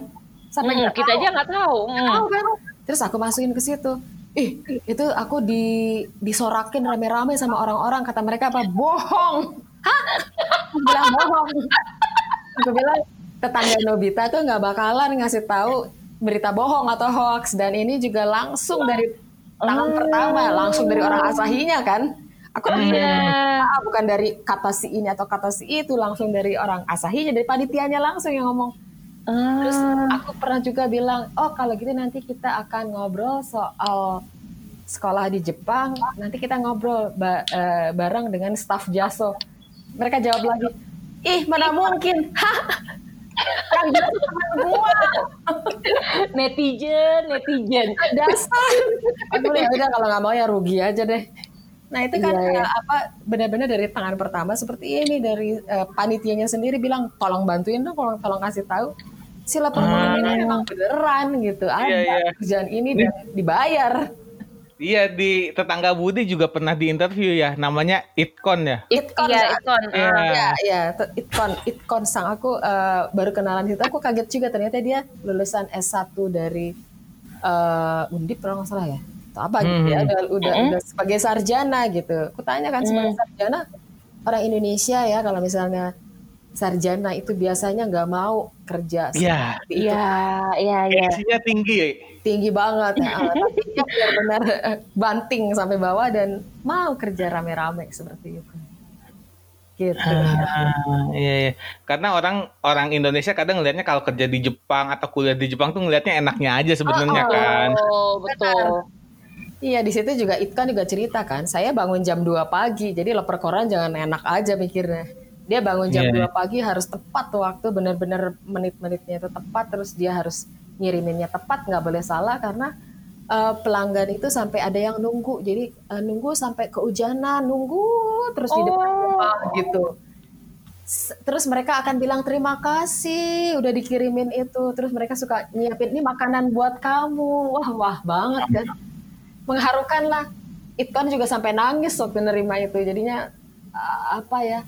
[0.53, 1.17] Sampai Mm, kita tahu.
[1.17, 1.77] aja nggak tahu.
[1.89, 2.09] Mm.
[2.13, 2.45] tahu kan
[2.83, 3.93] terus aku masukin ke situ
[4.35, 5.65] ih itu aku di
[6.19, 9.55] disorakin rame-rame sama orang-orang kata mereka apa bohong
[9.87, 10.03] hah
[10.67, 11.49] aku bilang bohong
[12.59, 13.01] aku bilang
[13.39, 15.87] tetangga Nobita tuh nggak bakalan ngasih tahu
[16.19, 19.15] berita bohong atau hoax dan ini juga langsung dari
[19.63, 19.95] tangan Oh.
[19.95, 22.03] pertama langsung dari orang asahinya kan
[22.51, 23.63] aku langsung Iya.
[23.63, 27.45] Ah, bukan dari kata si ini atau kata si itu langsung dari orang asahinya dari
[27.45, 28.75] panitianya langsung yang ngomong
[29.23, 30.19] Terus Ah.
[30.19, 34.27] aku pernah juga bilang, oh kalau gitu nanti kita akan ngobrol soal
[34.85, 35.95] sekolah di Jepang.
[36.13, 39.39] Nanti kita ngobrol ba- eh, bareng dengan staff Jaso.
[39.95, 40.69] Mereka jawab lagi,
[41.23, 42.35] ih mana mungkin,
[43.73, 44.93] Kan teman gua,
[46.33, 47.89] netizen, netizen.
[48.13, 48.71] dasar.
[49.41, 51.23] Bilang, "Ya udah kalau nggak mau ya rugi aja deh.
[51.93, 52.63] Nah itu kan Iya, iya.
[52.65, 57.85] eh, apa benar-benar dari tangan pertama seperti ini dari eh, panitianya sendiri bilang tolong bantuin
[57.85, 58.97] dong, tolong tolong kasih tahu
[59.43, 62.31] sila permohonan ini memang beneran gitu ada Iya, iya.
[62.39, 63.93] kerjaan ini dan dibayar.
[64.83, 68.79] Iya di tetangga Budi juga pernah di interview ya, namanya Itkon ya.
[68.91, 69.55] Itkon Iya, Sang.
[69.63, 69.83] ikon.
[69.95, 70.11] Iya.
[70.35, 70.81] Ya, ya,
[71.15, 73.79] Itkon, Itkon Sang aku eh, baru kenalan situ.
[73.79, 76.75] Aku kaget juga ternyata dia lulusan S1 dari
[77.43, 79.01] uh, undip kalau nggak salah ya
[79.33, 83.65] atau apa gitu ya udah udah, udah sebagai sarjana gitu aku tanya kan sebagai sarjana
[84.29, 85.97] orang Indonesia ya kalau misalnya
[86.53, 89.57] sarjana itu biasanya nggak mau kerja Iya.
[89.65, 89.89] itu.
[89.89, 90.05] Iya,
[90.61, 91.09] iya, iya.
[91.09, 91.81] Gengsinya tinggi.
[92.23, 93.19] Tinggi banget ya.
[93.29, 94.43] Tapi benar-benar
[94.95, 98.55] banting sampai bawah dan mau kerja rame-rame seperti itu.
[99.73, 99.99] Gitu.
[99.99, 101.53] Ah, iya, iya.
[101.83, 105.83] Karena orang orang Indonesia kadang ngelihatnya kalau kerja di Jepang atau kuliah di Jepang tuh
[105.83, 107.69] ngelihatnya enaknya aja sebenarnya Oh, kan.
[107.75, 108.87] Oh, betul.
[109.63, 113.39] Iya di situ juga Itkan juga cerita kan, saya bangun jam 2 pagi, jadi lapar
[113.39, 115.07] koran jangan enak aja mikirnya.
[115.47, 116.27] Dia bangun jam Iya.
[116.27, 120.51] 2 pagi harus tepat waktu, benar-benar menit-menitnya itu tepat, terus dia harus
[120.83, 122.75] ngiriminnya tepat, nggak boleh salah karena
[123.31, 127.87] eh, pelanggan itu sampai ada yang nunggu, jadi eh, nunggu sampai kehujanan, nunggu
[128.35, 129.85] terus di depan rumah gitu.
[131.23, 134.65] Terus mereka akan bilang terima kasih udah dikirimin itu.
[134.77, 137.55] Terus mereka suka nyiapin ini makanan buat kamu.
[137.55, 138.67] Wah wah banget kan.
[139.49, 140.25] Mengharukan lah.
[140.77, 142.77] Itkan juga sampai nangis waktu nerima itu.
[142.83, 143.31] Jadinya
[143.73, 144.61] uh, apa ya?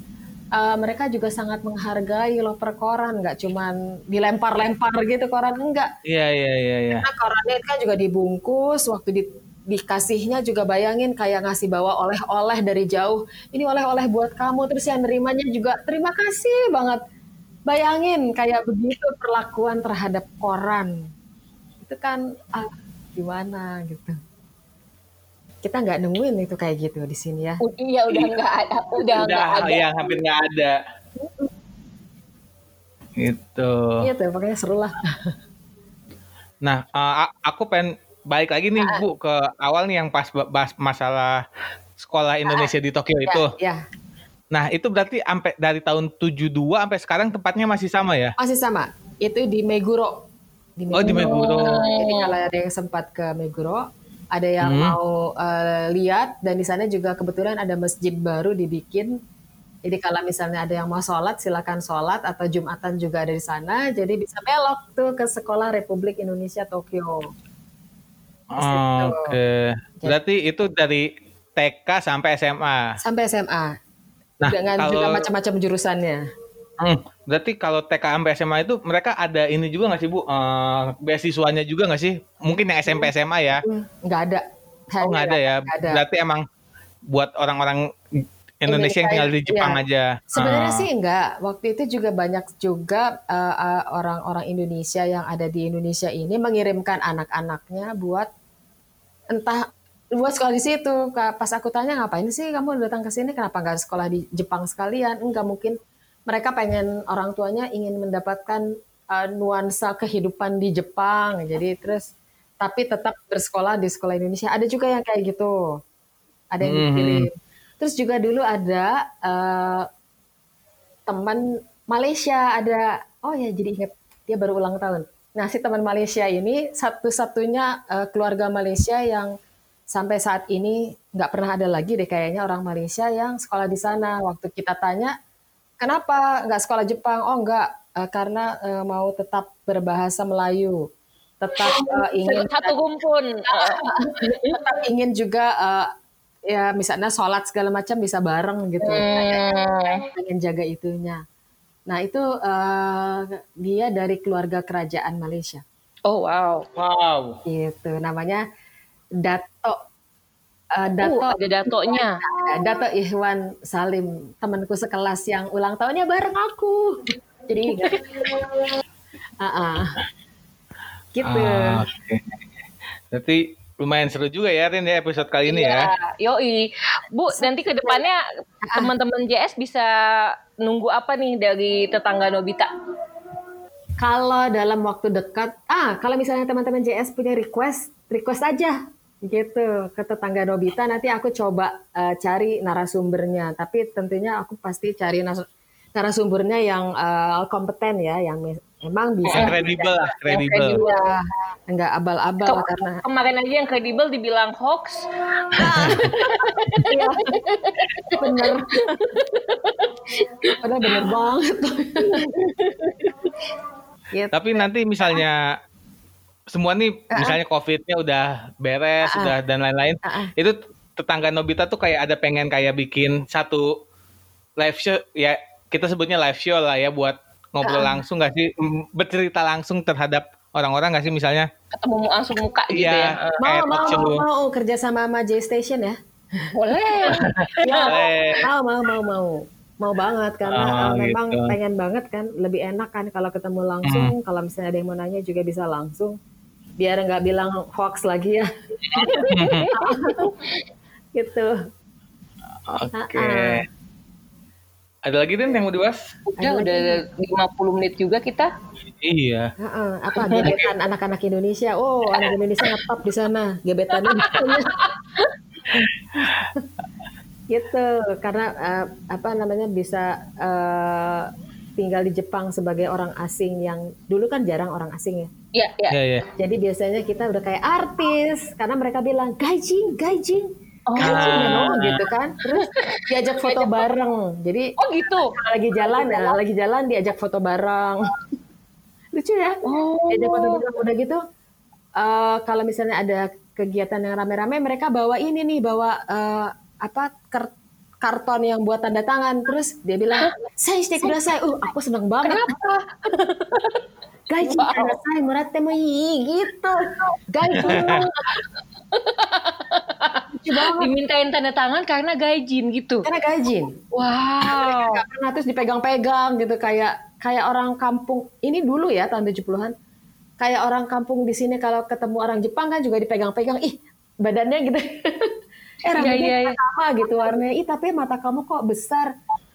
[0.55, 5.99] Uh, mereka juga sangat menghargai loper koran, nggak cuman dilempar-lempar gitu koran enggak.
[6.07, 6.97] Iya, iya, iya, iya.
[7.03, 9.23] Karena korannya kan juga dibungkus, waktu di,
[9.67, 13.27] dikasihnya juga bayangin kayak ngasih bawa oleh-oleh dari jauh.
[13.51, 17.01] Ini oleh-oleh buat kamu, terus yang nerimanya juga terima kasih banget.
[17.65, 21.09] Bayangin kayak begitu perlakuan terhadap koran.
[21.81, 22.69] Itu kan ah,
[23.17, 24.15] gimana gitu.
[25.65, 27.57] Kita nggak nemuin itu kayak gitu di sini ya.
[27.57, 29.73] U- Iya, udah nggak ada, udah nggak Udah, ada.
[29.73, 30.73] ya hampir nggak ada.
[33.17, 33.73] Gitu.
[34.05, 34.93] Iya tuh, makanya seru lah.
[36.61, 40.77] Nah, a- aku pengen balik lagi nih Bu ke awal nih yang pas ba- bahas
[40.77, 41.49] masalah
[41.97, 43.45] sekolah Indonesia di Tokyo itu.
[43.57, 43.89] Ya,
[44.45, 48.37] Nah, itu berarti sampai dari tahun 72 sampai sekarang tempatnya masih sama ya?
[48.37, 48.93] masih sama.
[49.17, 50.29] Itu di Meguro.
[50.77, 51.81] Di Oh, di Meguro.
[51.81, 53.89] Jadi kalau ada yang sempat ke Meguro,
[54.27, 54.83] ada yang Hmm.
[54.83, 59.19] mau eh, lihat dan di sana juga kebetulan ada masjid baru dibikin.
[59.81, 63.91] Jadi kalau misalnya ada yang mau sholat, silakan sholat atau jumatan juga ada di sana.
[63.91, 67.21] Jadi bisa belok tuh ke Sekolah Republik Indonesia Tokyo.
[68.47, 69.73] Oh, Oke.
[70.01, 71.13] Berarti itu dari
[71.53, 72.97] TK sampai SMA.
[72.97, 73.77] Sampai SMA.
[74.41, 76.19] Nah, dengan kalau- juga macam-macam jurusannya.
[76.75, 80.25] Hmm, berarti kalau TK sampai SMA itu mereka ada ini juga nggak sih Bu?
[80.25, 82.21] Eh, beasiswanya juga nggak sih?
[82.41, 83.59] Mungkin yang SMP SMA ya?
[83.65, 84.41] Hmm, nggak ada.
[85.01, 85.55] Oh nggak ada ya?
[85.65, 85.91] Ada.
[85.97, 86.41] Berarti emang
[87.05, 87.93] buat orang-orang
[88.63, 89.49] Indonesia yang tinggal di Iya.
[89.51, 90.03] Jepang aja.
[90.25, 90.79] Sebenarnya Ah.
[90.79, 91.29] sih enggak.
[91.43, 97.03] Waktu itu juga banyak juga uh, uh, orang-orang Indonesia yang ada di Indonesia ini mengirimkan
[97.03, 98.33] anak-anaknya buat
[99.29, 99.73] entah
[100.13, 100.95] buat sekolah di situ.
[101.13, 103.35] Pas aku tanya ngapain sih kamu datang ke sini?
[103.35, 105.21] Kenapa nggak sekolah di Jepang sekalian?
[105.21, 105.77] Enggak mungkin.
[106.25, 108.63] Mereka pengen orang tuanya ingin mendapatkan
[109.09, 111.45] uh, nuansa kehidupan di Jepang.
[111.45, 112.17] Jadi terus
[112.57, 114.49] tapi tetap bersekolah di sekolah Indonesia.
[114.53, 115.81] Ada juga yang kayak gitu.
[116.49, 116.87] Ada yang Mhm.
[116.91, 117.25] dikirim.
[117.79, 118.87] Terus juga dulu ada
[119.21, 119.85] uh,
[121.05, 123.93] teman Malaysia ada oh ya jadi ingat
[124.25, 125.05] dia baru ulang tahun.
[125.37, 129.37] Nah si teman Malaysia ini satu-satunya uh, keluarga Malaysia yang
[129.85, 134.25] sampai saat ini nggak pernah ada lagi deh kayaknya orang Malaysia yang sekolah di sana.
[134.25, 135.21] Waktu kita tanya
[135.77, 137.21] kenapa nggak sekolah Jepang?
[137.23, 140.91] Oh nggak uh, karena uh, mau tetap berbahasa Melayu,
[141.39, 143.43] tetap uh, ingin Satu kumpul.
[144.43, 145.87] tetap ingin juga uh,
[146.45, 148.91] ya misalnya sholat segala macam bisa bareng gitu.
[148.91, 150.13] Hmm.
[150.13, 151.25] pengen jaga itunya.
[151.85, 153.21] Nah itu eh,
[153.57, 155.61] dia dari keluarga kerajaan Malaysia,
[156.05, 156.65] Oh wow.
[156.77, 157.45] Wow.
[157.49, 157.97] gitu.
[157.97, 158.53] Namanya
[159.09, 159.94] Dato.
[160.75, 161.23] Eh, Dato.
[161.23, 162.09] Uh, ada datonya.
[162.67, 167.07] Dato Ihwan Salim, temanku sekelas yang ulang tahunnya bareng aku.
[167.47, 167.65] Jadi.
[169.35, 169.79] Ah, ah.
[171.11, 171.27] gitu.
[171.27, 172.23] Ah, Oke.
[173.11, 173.37] Berarti
[173.75, 175.91] lumayan seru juga ya Rin ya episode kali ini ya.
[175.91, 176.71] Iya, Yoi.
[177.11, 178.23] Bu, nanti ke depannya
[178.79, 179.83] teman-teman JS bisa
[180.55, 182.71] nunggu apa nih dari tetangga Nobita?
[183.99, 188.87] Kalau dalam waktu dekat, ah kalau misalnya teman-teman JS punya request, request aja
[189.25, 190.85] gitu ke tetangga Nobita.
[190.85, 193.57] Nanti aku coba eh, cari narasumbernya.
[193.57, 195.49] Tapi tentunya aku pasti cari nas-
[195.91, 198.45] narasumbernya yang eh, kompeten ya, yang
[198.85, 199.33] emang bisa.
[199.33, 200.67] Yang kredibel lah, kredibel.
[201.65, 205.09] Enggak abal-abal Ke- karena Kemarin aja yang kredibel dibilang hoax.
[206.93, 207.09] Iya,
[208.21, 208.53] bener.
[210.61, 211.57] Padahal bener banget.
[214.13, 214.29] gitu.
[214.29, 215.65] Tapi nanti misalnya
[216.45, 218.25] semua nih misalnya COVID-nya udah
[218.61, 220.29] beres, udah dan lain-lain, ah.
[220.37, 220.53] itu
[220.95, 223.89] tetangga Nobita tuh kayak ada pengen kayak bikin satu
[224.55, 225.35] live show ya
[225.69, 227.19] kita sebutnya live show lah ya buat
[227.51, 228.47] ngobrol langsung nggak sih
[228.95, 232.95] bercerita langsung terhadap orang-orang nggak sih misalnya Ketemu langsung muka gitu Iya.
[232.95, 233.11] ya.
[233.27, 233.99] Eh, Mau, mau, show.
[233.99, 235.99] mau, mau, kerja sama sama J Station ya?
[236.55, 236.79] Boleh.
[237.67, 237.83] Ya,
[238.47, 239.27] mau, mau, mau, mau.
[239.75, 241.51] Mau banget karena eh, memang gitu.
[241.51, 245.19] pengen banget kan lebih enak kan kalau ketemu langsung kalau misalnya ada yang mau nanya
[245.19, 246.23] juga bisa langsung
[246.75, 248.47] biar nggak bilang hoax lagi ya
[251.17, 251.71] gitu
[252.65, 253.21] Oke.
[253.21, 253.61] Ah,
[255.05, 256.17] Ada lagi Den yang mau dibahas?
[256.25, 256.77] Udah, udah
[257.21, 258.57] 50 menit juga kita.
[259.05, 259.53] Iya.
[259.53, 264.17] Heeh, apa gebetan anak-anak Indonesia oh anak Indonesia ngetop di sana gebetannya
[267.53, 267.89] gitu
[268.25, 271.23] karena eh, apa namanya bisa eh,
[271.75, 275.91] tinggal di Jepang sebagai orang asing yang dulu kan jarang orang asing ya Iya, iya.
[275.91, 276.21] Iya, iya.
[276.35, 280.47] jadi biasanya kita udah kayak artis karena mereka bilang gaijin gaijin
[280.85, 280.93] Oh.
[280.93, 281.81] gaijin you know, Ah.
[281.81, 282.69] gitu kan terus
[283.07, 285.23] diajak foto bareng jadi Oh gitu.
[285.33, 288.05] lagi jalan ya lagi jalan diajak foto bareng
[289.15, 289.97] lucu ya Oh.
[290.09, 291.19] diajak foto bareng udah gitu
[291.95, 293.21] eh, kalau misalnya ada
[293.53, 297.55] kegiatan yang rame-rame mereka bawa ini nih bawa eh, apa ker-
[298.05, 299.41] karton yang buat tanda tangan.
[299.41, 301.41] Terus dia bilang saya shite kudasai.
[301.41, 302.37] Uh aku seneng banget.
[302.37, 302.75] Kenapa?
[304.31, 306.75] gaji kudasai muratte mo ii gitu.
[307.33, 307.65] Gaji.
[310.85, 313.01] Dimintain tanda tangan karena gaijin gitu.
[313.01, 314.93] karena gajin Wow.
[315.17, 316.61] pernah terus dipegang-pegang gitu.
[316.61, 319.73] Kayak kayak orang kampung ini dulu ya tahun 70-an
[320.37, 323.65] kayak orang kampung di sini kalau ketemu orang Jepang kan juga dipegang-pegang.
[323.65, 323.81] Ih
[324.21, 324.81] badannya gitu
[325.85, 326.53] eh rambutnya iya, iya.
[326.57, 329.07] sama gitu warnanya ih tapi mata kamu kok besar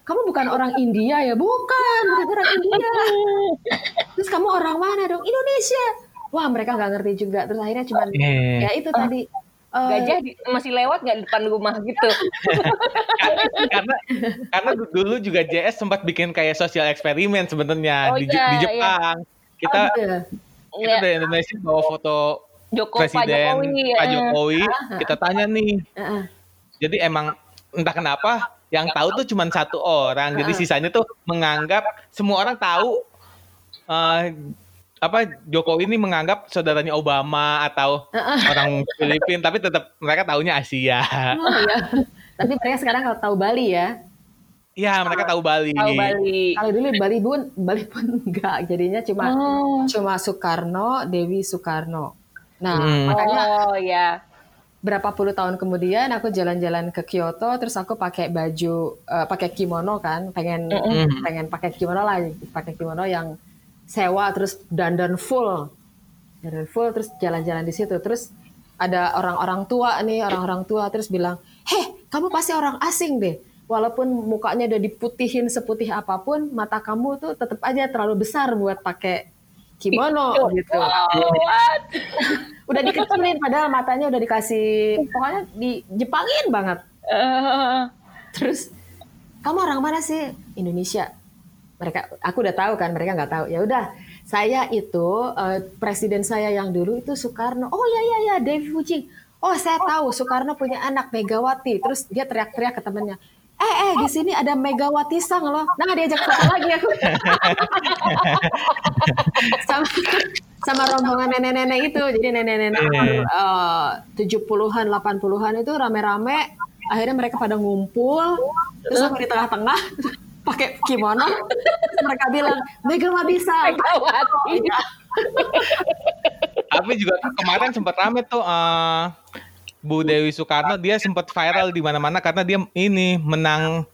[0.04, 2.78] kamu bukan orang India ya bukan bukan orang India
[4.14, 5.86] terus kamu orang mana dong Indonesia
[6.30, 8.62] wah mereka nggak ngerti juga terus akhirnya cuma Eh.
[8.62, 9.26] ya itu tadi
[9.70, 12.10] eh, Gajah di- masih lewat nggak di depan rumah gitu?
[13.74, 13.96] karena
[14.50, 18.56] karena du- dulu juga JS sempat bikin kayak sosial eksperimen sebenarnya Oh, di, iya, di
[18.56, 18.62] iya.
[18.62, 19.16] Jepang.
[19.58, 20.18] Kita gitu ya.
[20.72, 22.18] kita dari Indonesia bawa foto
[22.70, 23.84] Joko Pak presiden Jokowi.
[23.98, 24.10] Pak eh.
[24.14, 24.62] Jokowi.
[25.02, 25.72] Kita tanya nih.
[25.98, 26.22] Heeh.
[26.80, 27.36] Jadi emang
[27.74, 28.32] entah kenapa
[28.70, 30.38] yang tahu tuh cuma satu orang.
[30.38, 33.02] Jadi sisanya tuh menganggap semua orang tahu
[33.90, 34.24] eh,
[35.00, 35.18] apa
[35.48, 38.12] Jokowi ini menganggap saudaranya Obama atau
[38.52, 41.00] orang Filipina tapi tetap mereka taunya Asia.
[41.40, 41.78] Oh, iya.
[42.36, 44.00] tapi mereka sekarang kalau tahu Bali ya
[44.80, 45.76] Iya, mereka tahu Bali.
[45.76, 46.56] Tahu Bali.
[46.56, 49.84] Kalau dulu Bali pun Bali pun enggak, jadinya cuma Oh.
[49.92, 52.16] cuma Soekarno, Dewi Soekarno.
[52.60, 53.08] Nah, Hmm.
[53.08, 53.42] makanya
[53.72, 54.08] Oh ya.
[54.80, 60.00] berapa puluh tahun kemudian aku jalan-jalan ke Kyoto, terus aku pakai baju, eh, pakai kimono
[60.00, 60.72] kan, pengen
[61.20, 62.24] pengen pakai kimono lah,
[62.56, 63.36] pakai kimono yang
[63.84, 65.68] sewa terus dandan full,
[66.40, 68.32] dandan full terus jalan-jalan di situ, terus
[68.80, 71.36] ada orang-orang tua nih, orang-orang tua terus bilang,
[71.68, 73.36] heh kamu pasti orang asing deh.
[73.70, 78.80] Walaupun mukanya udah diputihin seputih apa pun, mata kamu tuh tetap aja terlalu besar buat
[78.82, 79.28] pakai
[79.80, 80.78] kimono gitu.
[80.78, 81.82] Oh, what?
[82.70, 86.86] Udah dikecilin padahal matanya udah dikasih pokoknya di Jepangin banget.
[87.10, 87.82] Eh,
[88.36, 88.70] Terus
[89.42, 90.30] kamu orang mana sih?
[90.54, 91.10] Indonesia.
[91.80, 93.46] Mereka aku udah tahu kan, mereka nggak tahu.
[93.50, 93.96] Ya udah,
[94.28, 97.72] saya itu eh, presiden saya yang dulu itu Soekarno.
[97.72, 99.10] Oh ya ya ya, Devi Fuji.
[99.40, 101.80] Oh, saya tahu Soekarno punya anak Megawati.
[101.80, 103.16] Terus dia teriak-teriak ke temennya.
[103.60, 105.68] Eh, eh, di sini ada Megawati Sang loh.
[105.68, 106.90] Nah, diajak foto lagi aku.
[109.68, 109.84] sama,
[110.64, 112.00] sama rombongan nenek-nenek itu.
[112.00, 113.20] Jadi nenek-nenek Iya.
[113.28, 116.56] eh, 70-an, 80-an itu rame-rame.
[116.88, 118.40] Akhirnya mereka pada ngumpul.
[118.88, 119.80] Terus aku di tengah-tengah
[120.48, 121.28] pakai kimono.
[122.00, 122.58] Mereka bilang,
[122.88, 123.76] Megawati Sang.
[123.76, 124.56] Megawati.
[124.56, 124.80] Iya.
[126.70, 129.04] Tapi juga kemarin sempat rame tuh eh,
[129.80, 133.88] Bu Dewi Soekarno dia sempat viral di mana-mana karena dia ini menang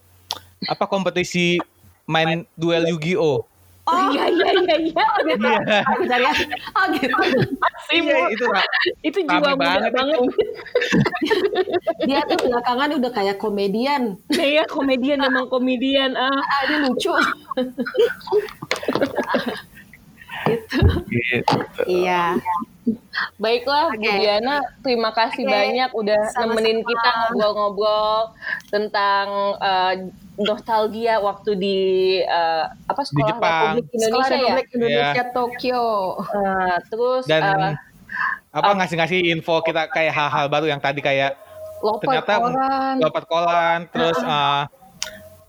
[0.65, 1.61] apa kompetisi
[2.09, 3.45] main duel Yu-Gi-Oh.
[3.85, 5.05] Oh, Iya iya iya iya.
[5.29, 5.45] gitu.
[5.93, 7.13] Aku cari Oh, gitu.
[7.93, 8.45] Iya itu
[9.05, 10.17] Itu jiwa muda banget banget.
[12.09, 14.17] Dia tuh belakangan udah kayak komedian.
[14.33, 16.17] Iya komedian emang komedian.
[16.17, 16.33] Ah.
[16.33, 17.13] Ah, dia lucu.
[20.49, 20.77] gitu.
[21.13, 21.81] Gitu.
[21.85, 22.41] Iya.
[23.35, 24.11] Baiklah Bu Oke.
[24.15, 25.51] Diana, terima kasih Oke.
[25.51, 26.45] banyak udah Sama-sama.
[26.53, 28.17] nemenin kita ngobrol-ngobrol
[28.67, 29.25] tentang
[29.57, 29.93] eh,
[30.37, 31.79] nostalgia waktu di
[32.19, 33.61] eh, apa sekolah Jepang.
[33.73, 34.39] Republik Sekolah Indonesia ya.
[34.53, 35.83] Republik Indonesia Tokyo.
[36.21, 37.73] Eh, terus Dan eh,
[38.49, 41.35] apa ngasih-ngasih info kita kayak hal-hal baru yang tadi kayak
[41.81, 42.33] lopet ternyata
[42.95, 44.63] lompat kolan terus eh,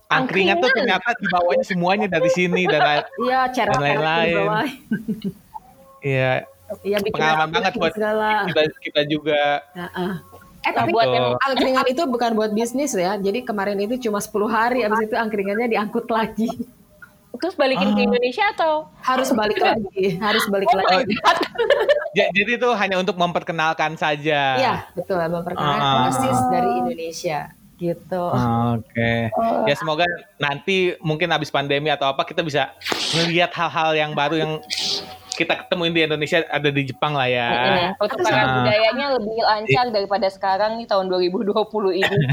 [0.07, 0.99] angkringan tuh Angkringan.
[0.99, 4.47] ternyata dibawanya semuanya dari sini dan lain- Iya, cara Dan lain-lain.
[6.01, 6.43] iya
[6.81, 8.43] Iya, bikin pengalaman banget buat segala.
[8.45, 9.41] kita kita juga
[9.71, 10.11] Heeh.
[10.59, 13.15] Eh tapi buat yang- angkringan itu bukan buat bisnis ya.
[13.15, 16.49] Jadi kemarin itu cuma 10 hari, abis itu angkringannya diangkut lagi.
[17.37, 18.07] terus balikin ke Ah.
[18.09, 21.13] Indonesia atau Harus balik lagi, harus balik Oh lagi.
[22.17, 24.57] Jadi itu hanya untuk memperkenalkan saja.
[24.57, 25.21] Iya, betul.
[25.21, 26.09] Memperkenalkan Ah.
[26.09, 27.53] OSIS dari Indonesia.
[27.77, 28.23] Gitu.
[28.73, 29.29] Oke.
[29.63, 32.73] Ya semoga nanti mungkin habis pandemi atau apa kita bisa
[33.13, 34.51] melihat hal-hal yang baru yang
[35.37, 37.47] kita ketemuin di Indonesia ada di Jepang lah ya.
[37.47, 41.53] Mm, pertukaran budayanya lebih lancar daripada sekarang nih tahun 2020
[42.01, 42.17] ini.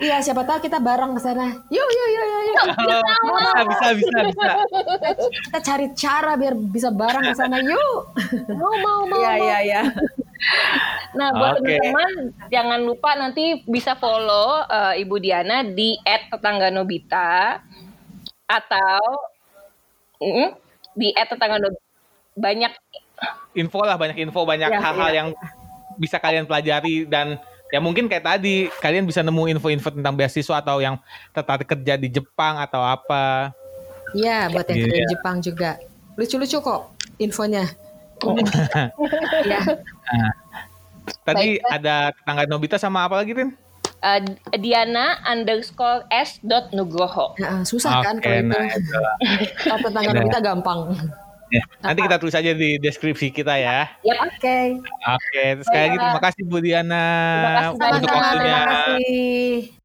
[0.00, 1.60] Iya, siapa tahu kita bareng ke sana.
[1.68, 2.64] Yuk, yuk, yuk, yuk, yuk.
[2.72, 4.50] Oh, bisa, bisa, bisa, bisa.
[5.28, 7.60] Kita cari cara biar bisa bareng ke sana.
[7.60, 8.00] Yuk.
[8.56, 9.20] mau mau mau.
[9.20, 9.82] Iya, iya, iya.
[11.12, 11.68] Nah, buat Oke.
[11.68, 17.60] teman-teman jangan lupa nanti bisa follow eh, Ibu Diana di @tetangganobita
[18.48, 19.04] atau
[20.16, 20.48] mm,
[20.96, 21.89] di @tetangganobita
[22.32, 22.72] banyak
[23.52, 25.16] Info lah banyak info, banyak Ya, hal-hal ya.
[25.20, 25.28] yang
[25.96, 27.36] bisa kalian pelajari dan
[27.68, 30.96] ya mungkin kayak tadi kalian bisa nemu info-info tentang beasiswa atau yang
[31.30, 33.50] tertarik kerja di Jepang atau apa.
[34.10, 35.02] Iya, buat yang kerja Iya.
[35.02, 35.70] di Jepang juga.
[36.14, 36.80] Lucu-lucu kok
[37.18, 37.66] infonya.
[39.42, 39.60] Iya.
[41.20, 41.72] Tadi Baik.
[41.72, 43.50] ada tetangga Nobita sama apa lagi, Rin?
[44.00, 44.20] eh,
[44.56, 47.36] Diana underscore s dot nugroho.
[47.36, 48.48] Nah, susah kan Oke, kalau itu.
[48.48, 48.98] nah, itu.
[49.66, 50.24] Kalau tetangga Nah.
[50.24, 50.80] kita gampang.
[51.50, 53.90] Ya, nanti kita tulis aja di deskripsi kita ya.
[54.06, 54.78] Oke.
[54.86, 58.38] Oke, sekali lagi terima kasih Bu Diana Terima kasih untuk waktunya.
[58.38, 59.79] Terima kasih.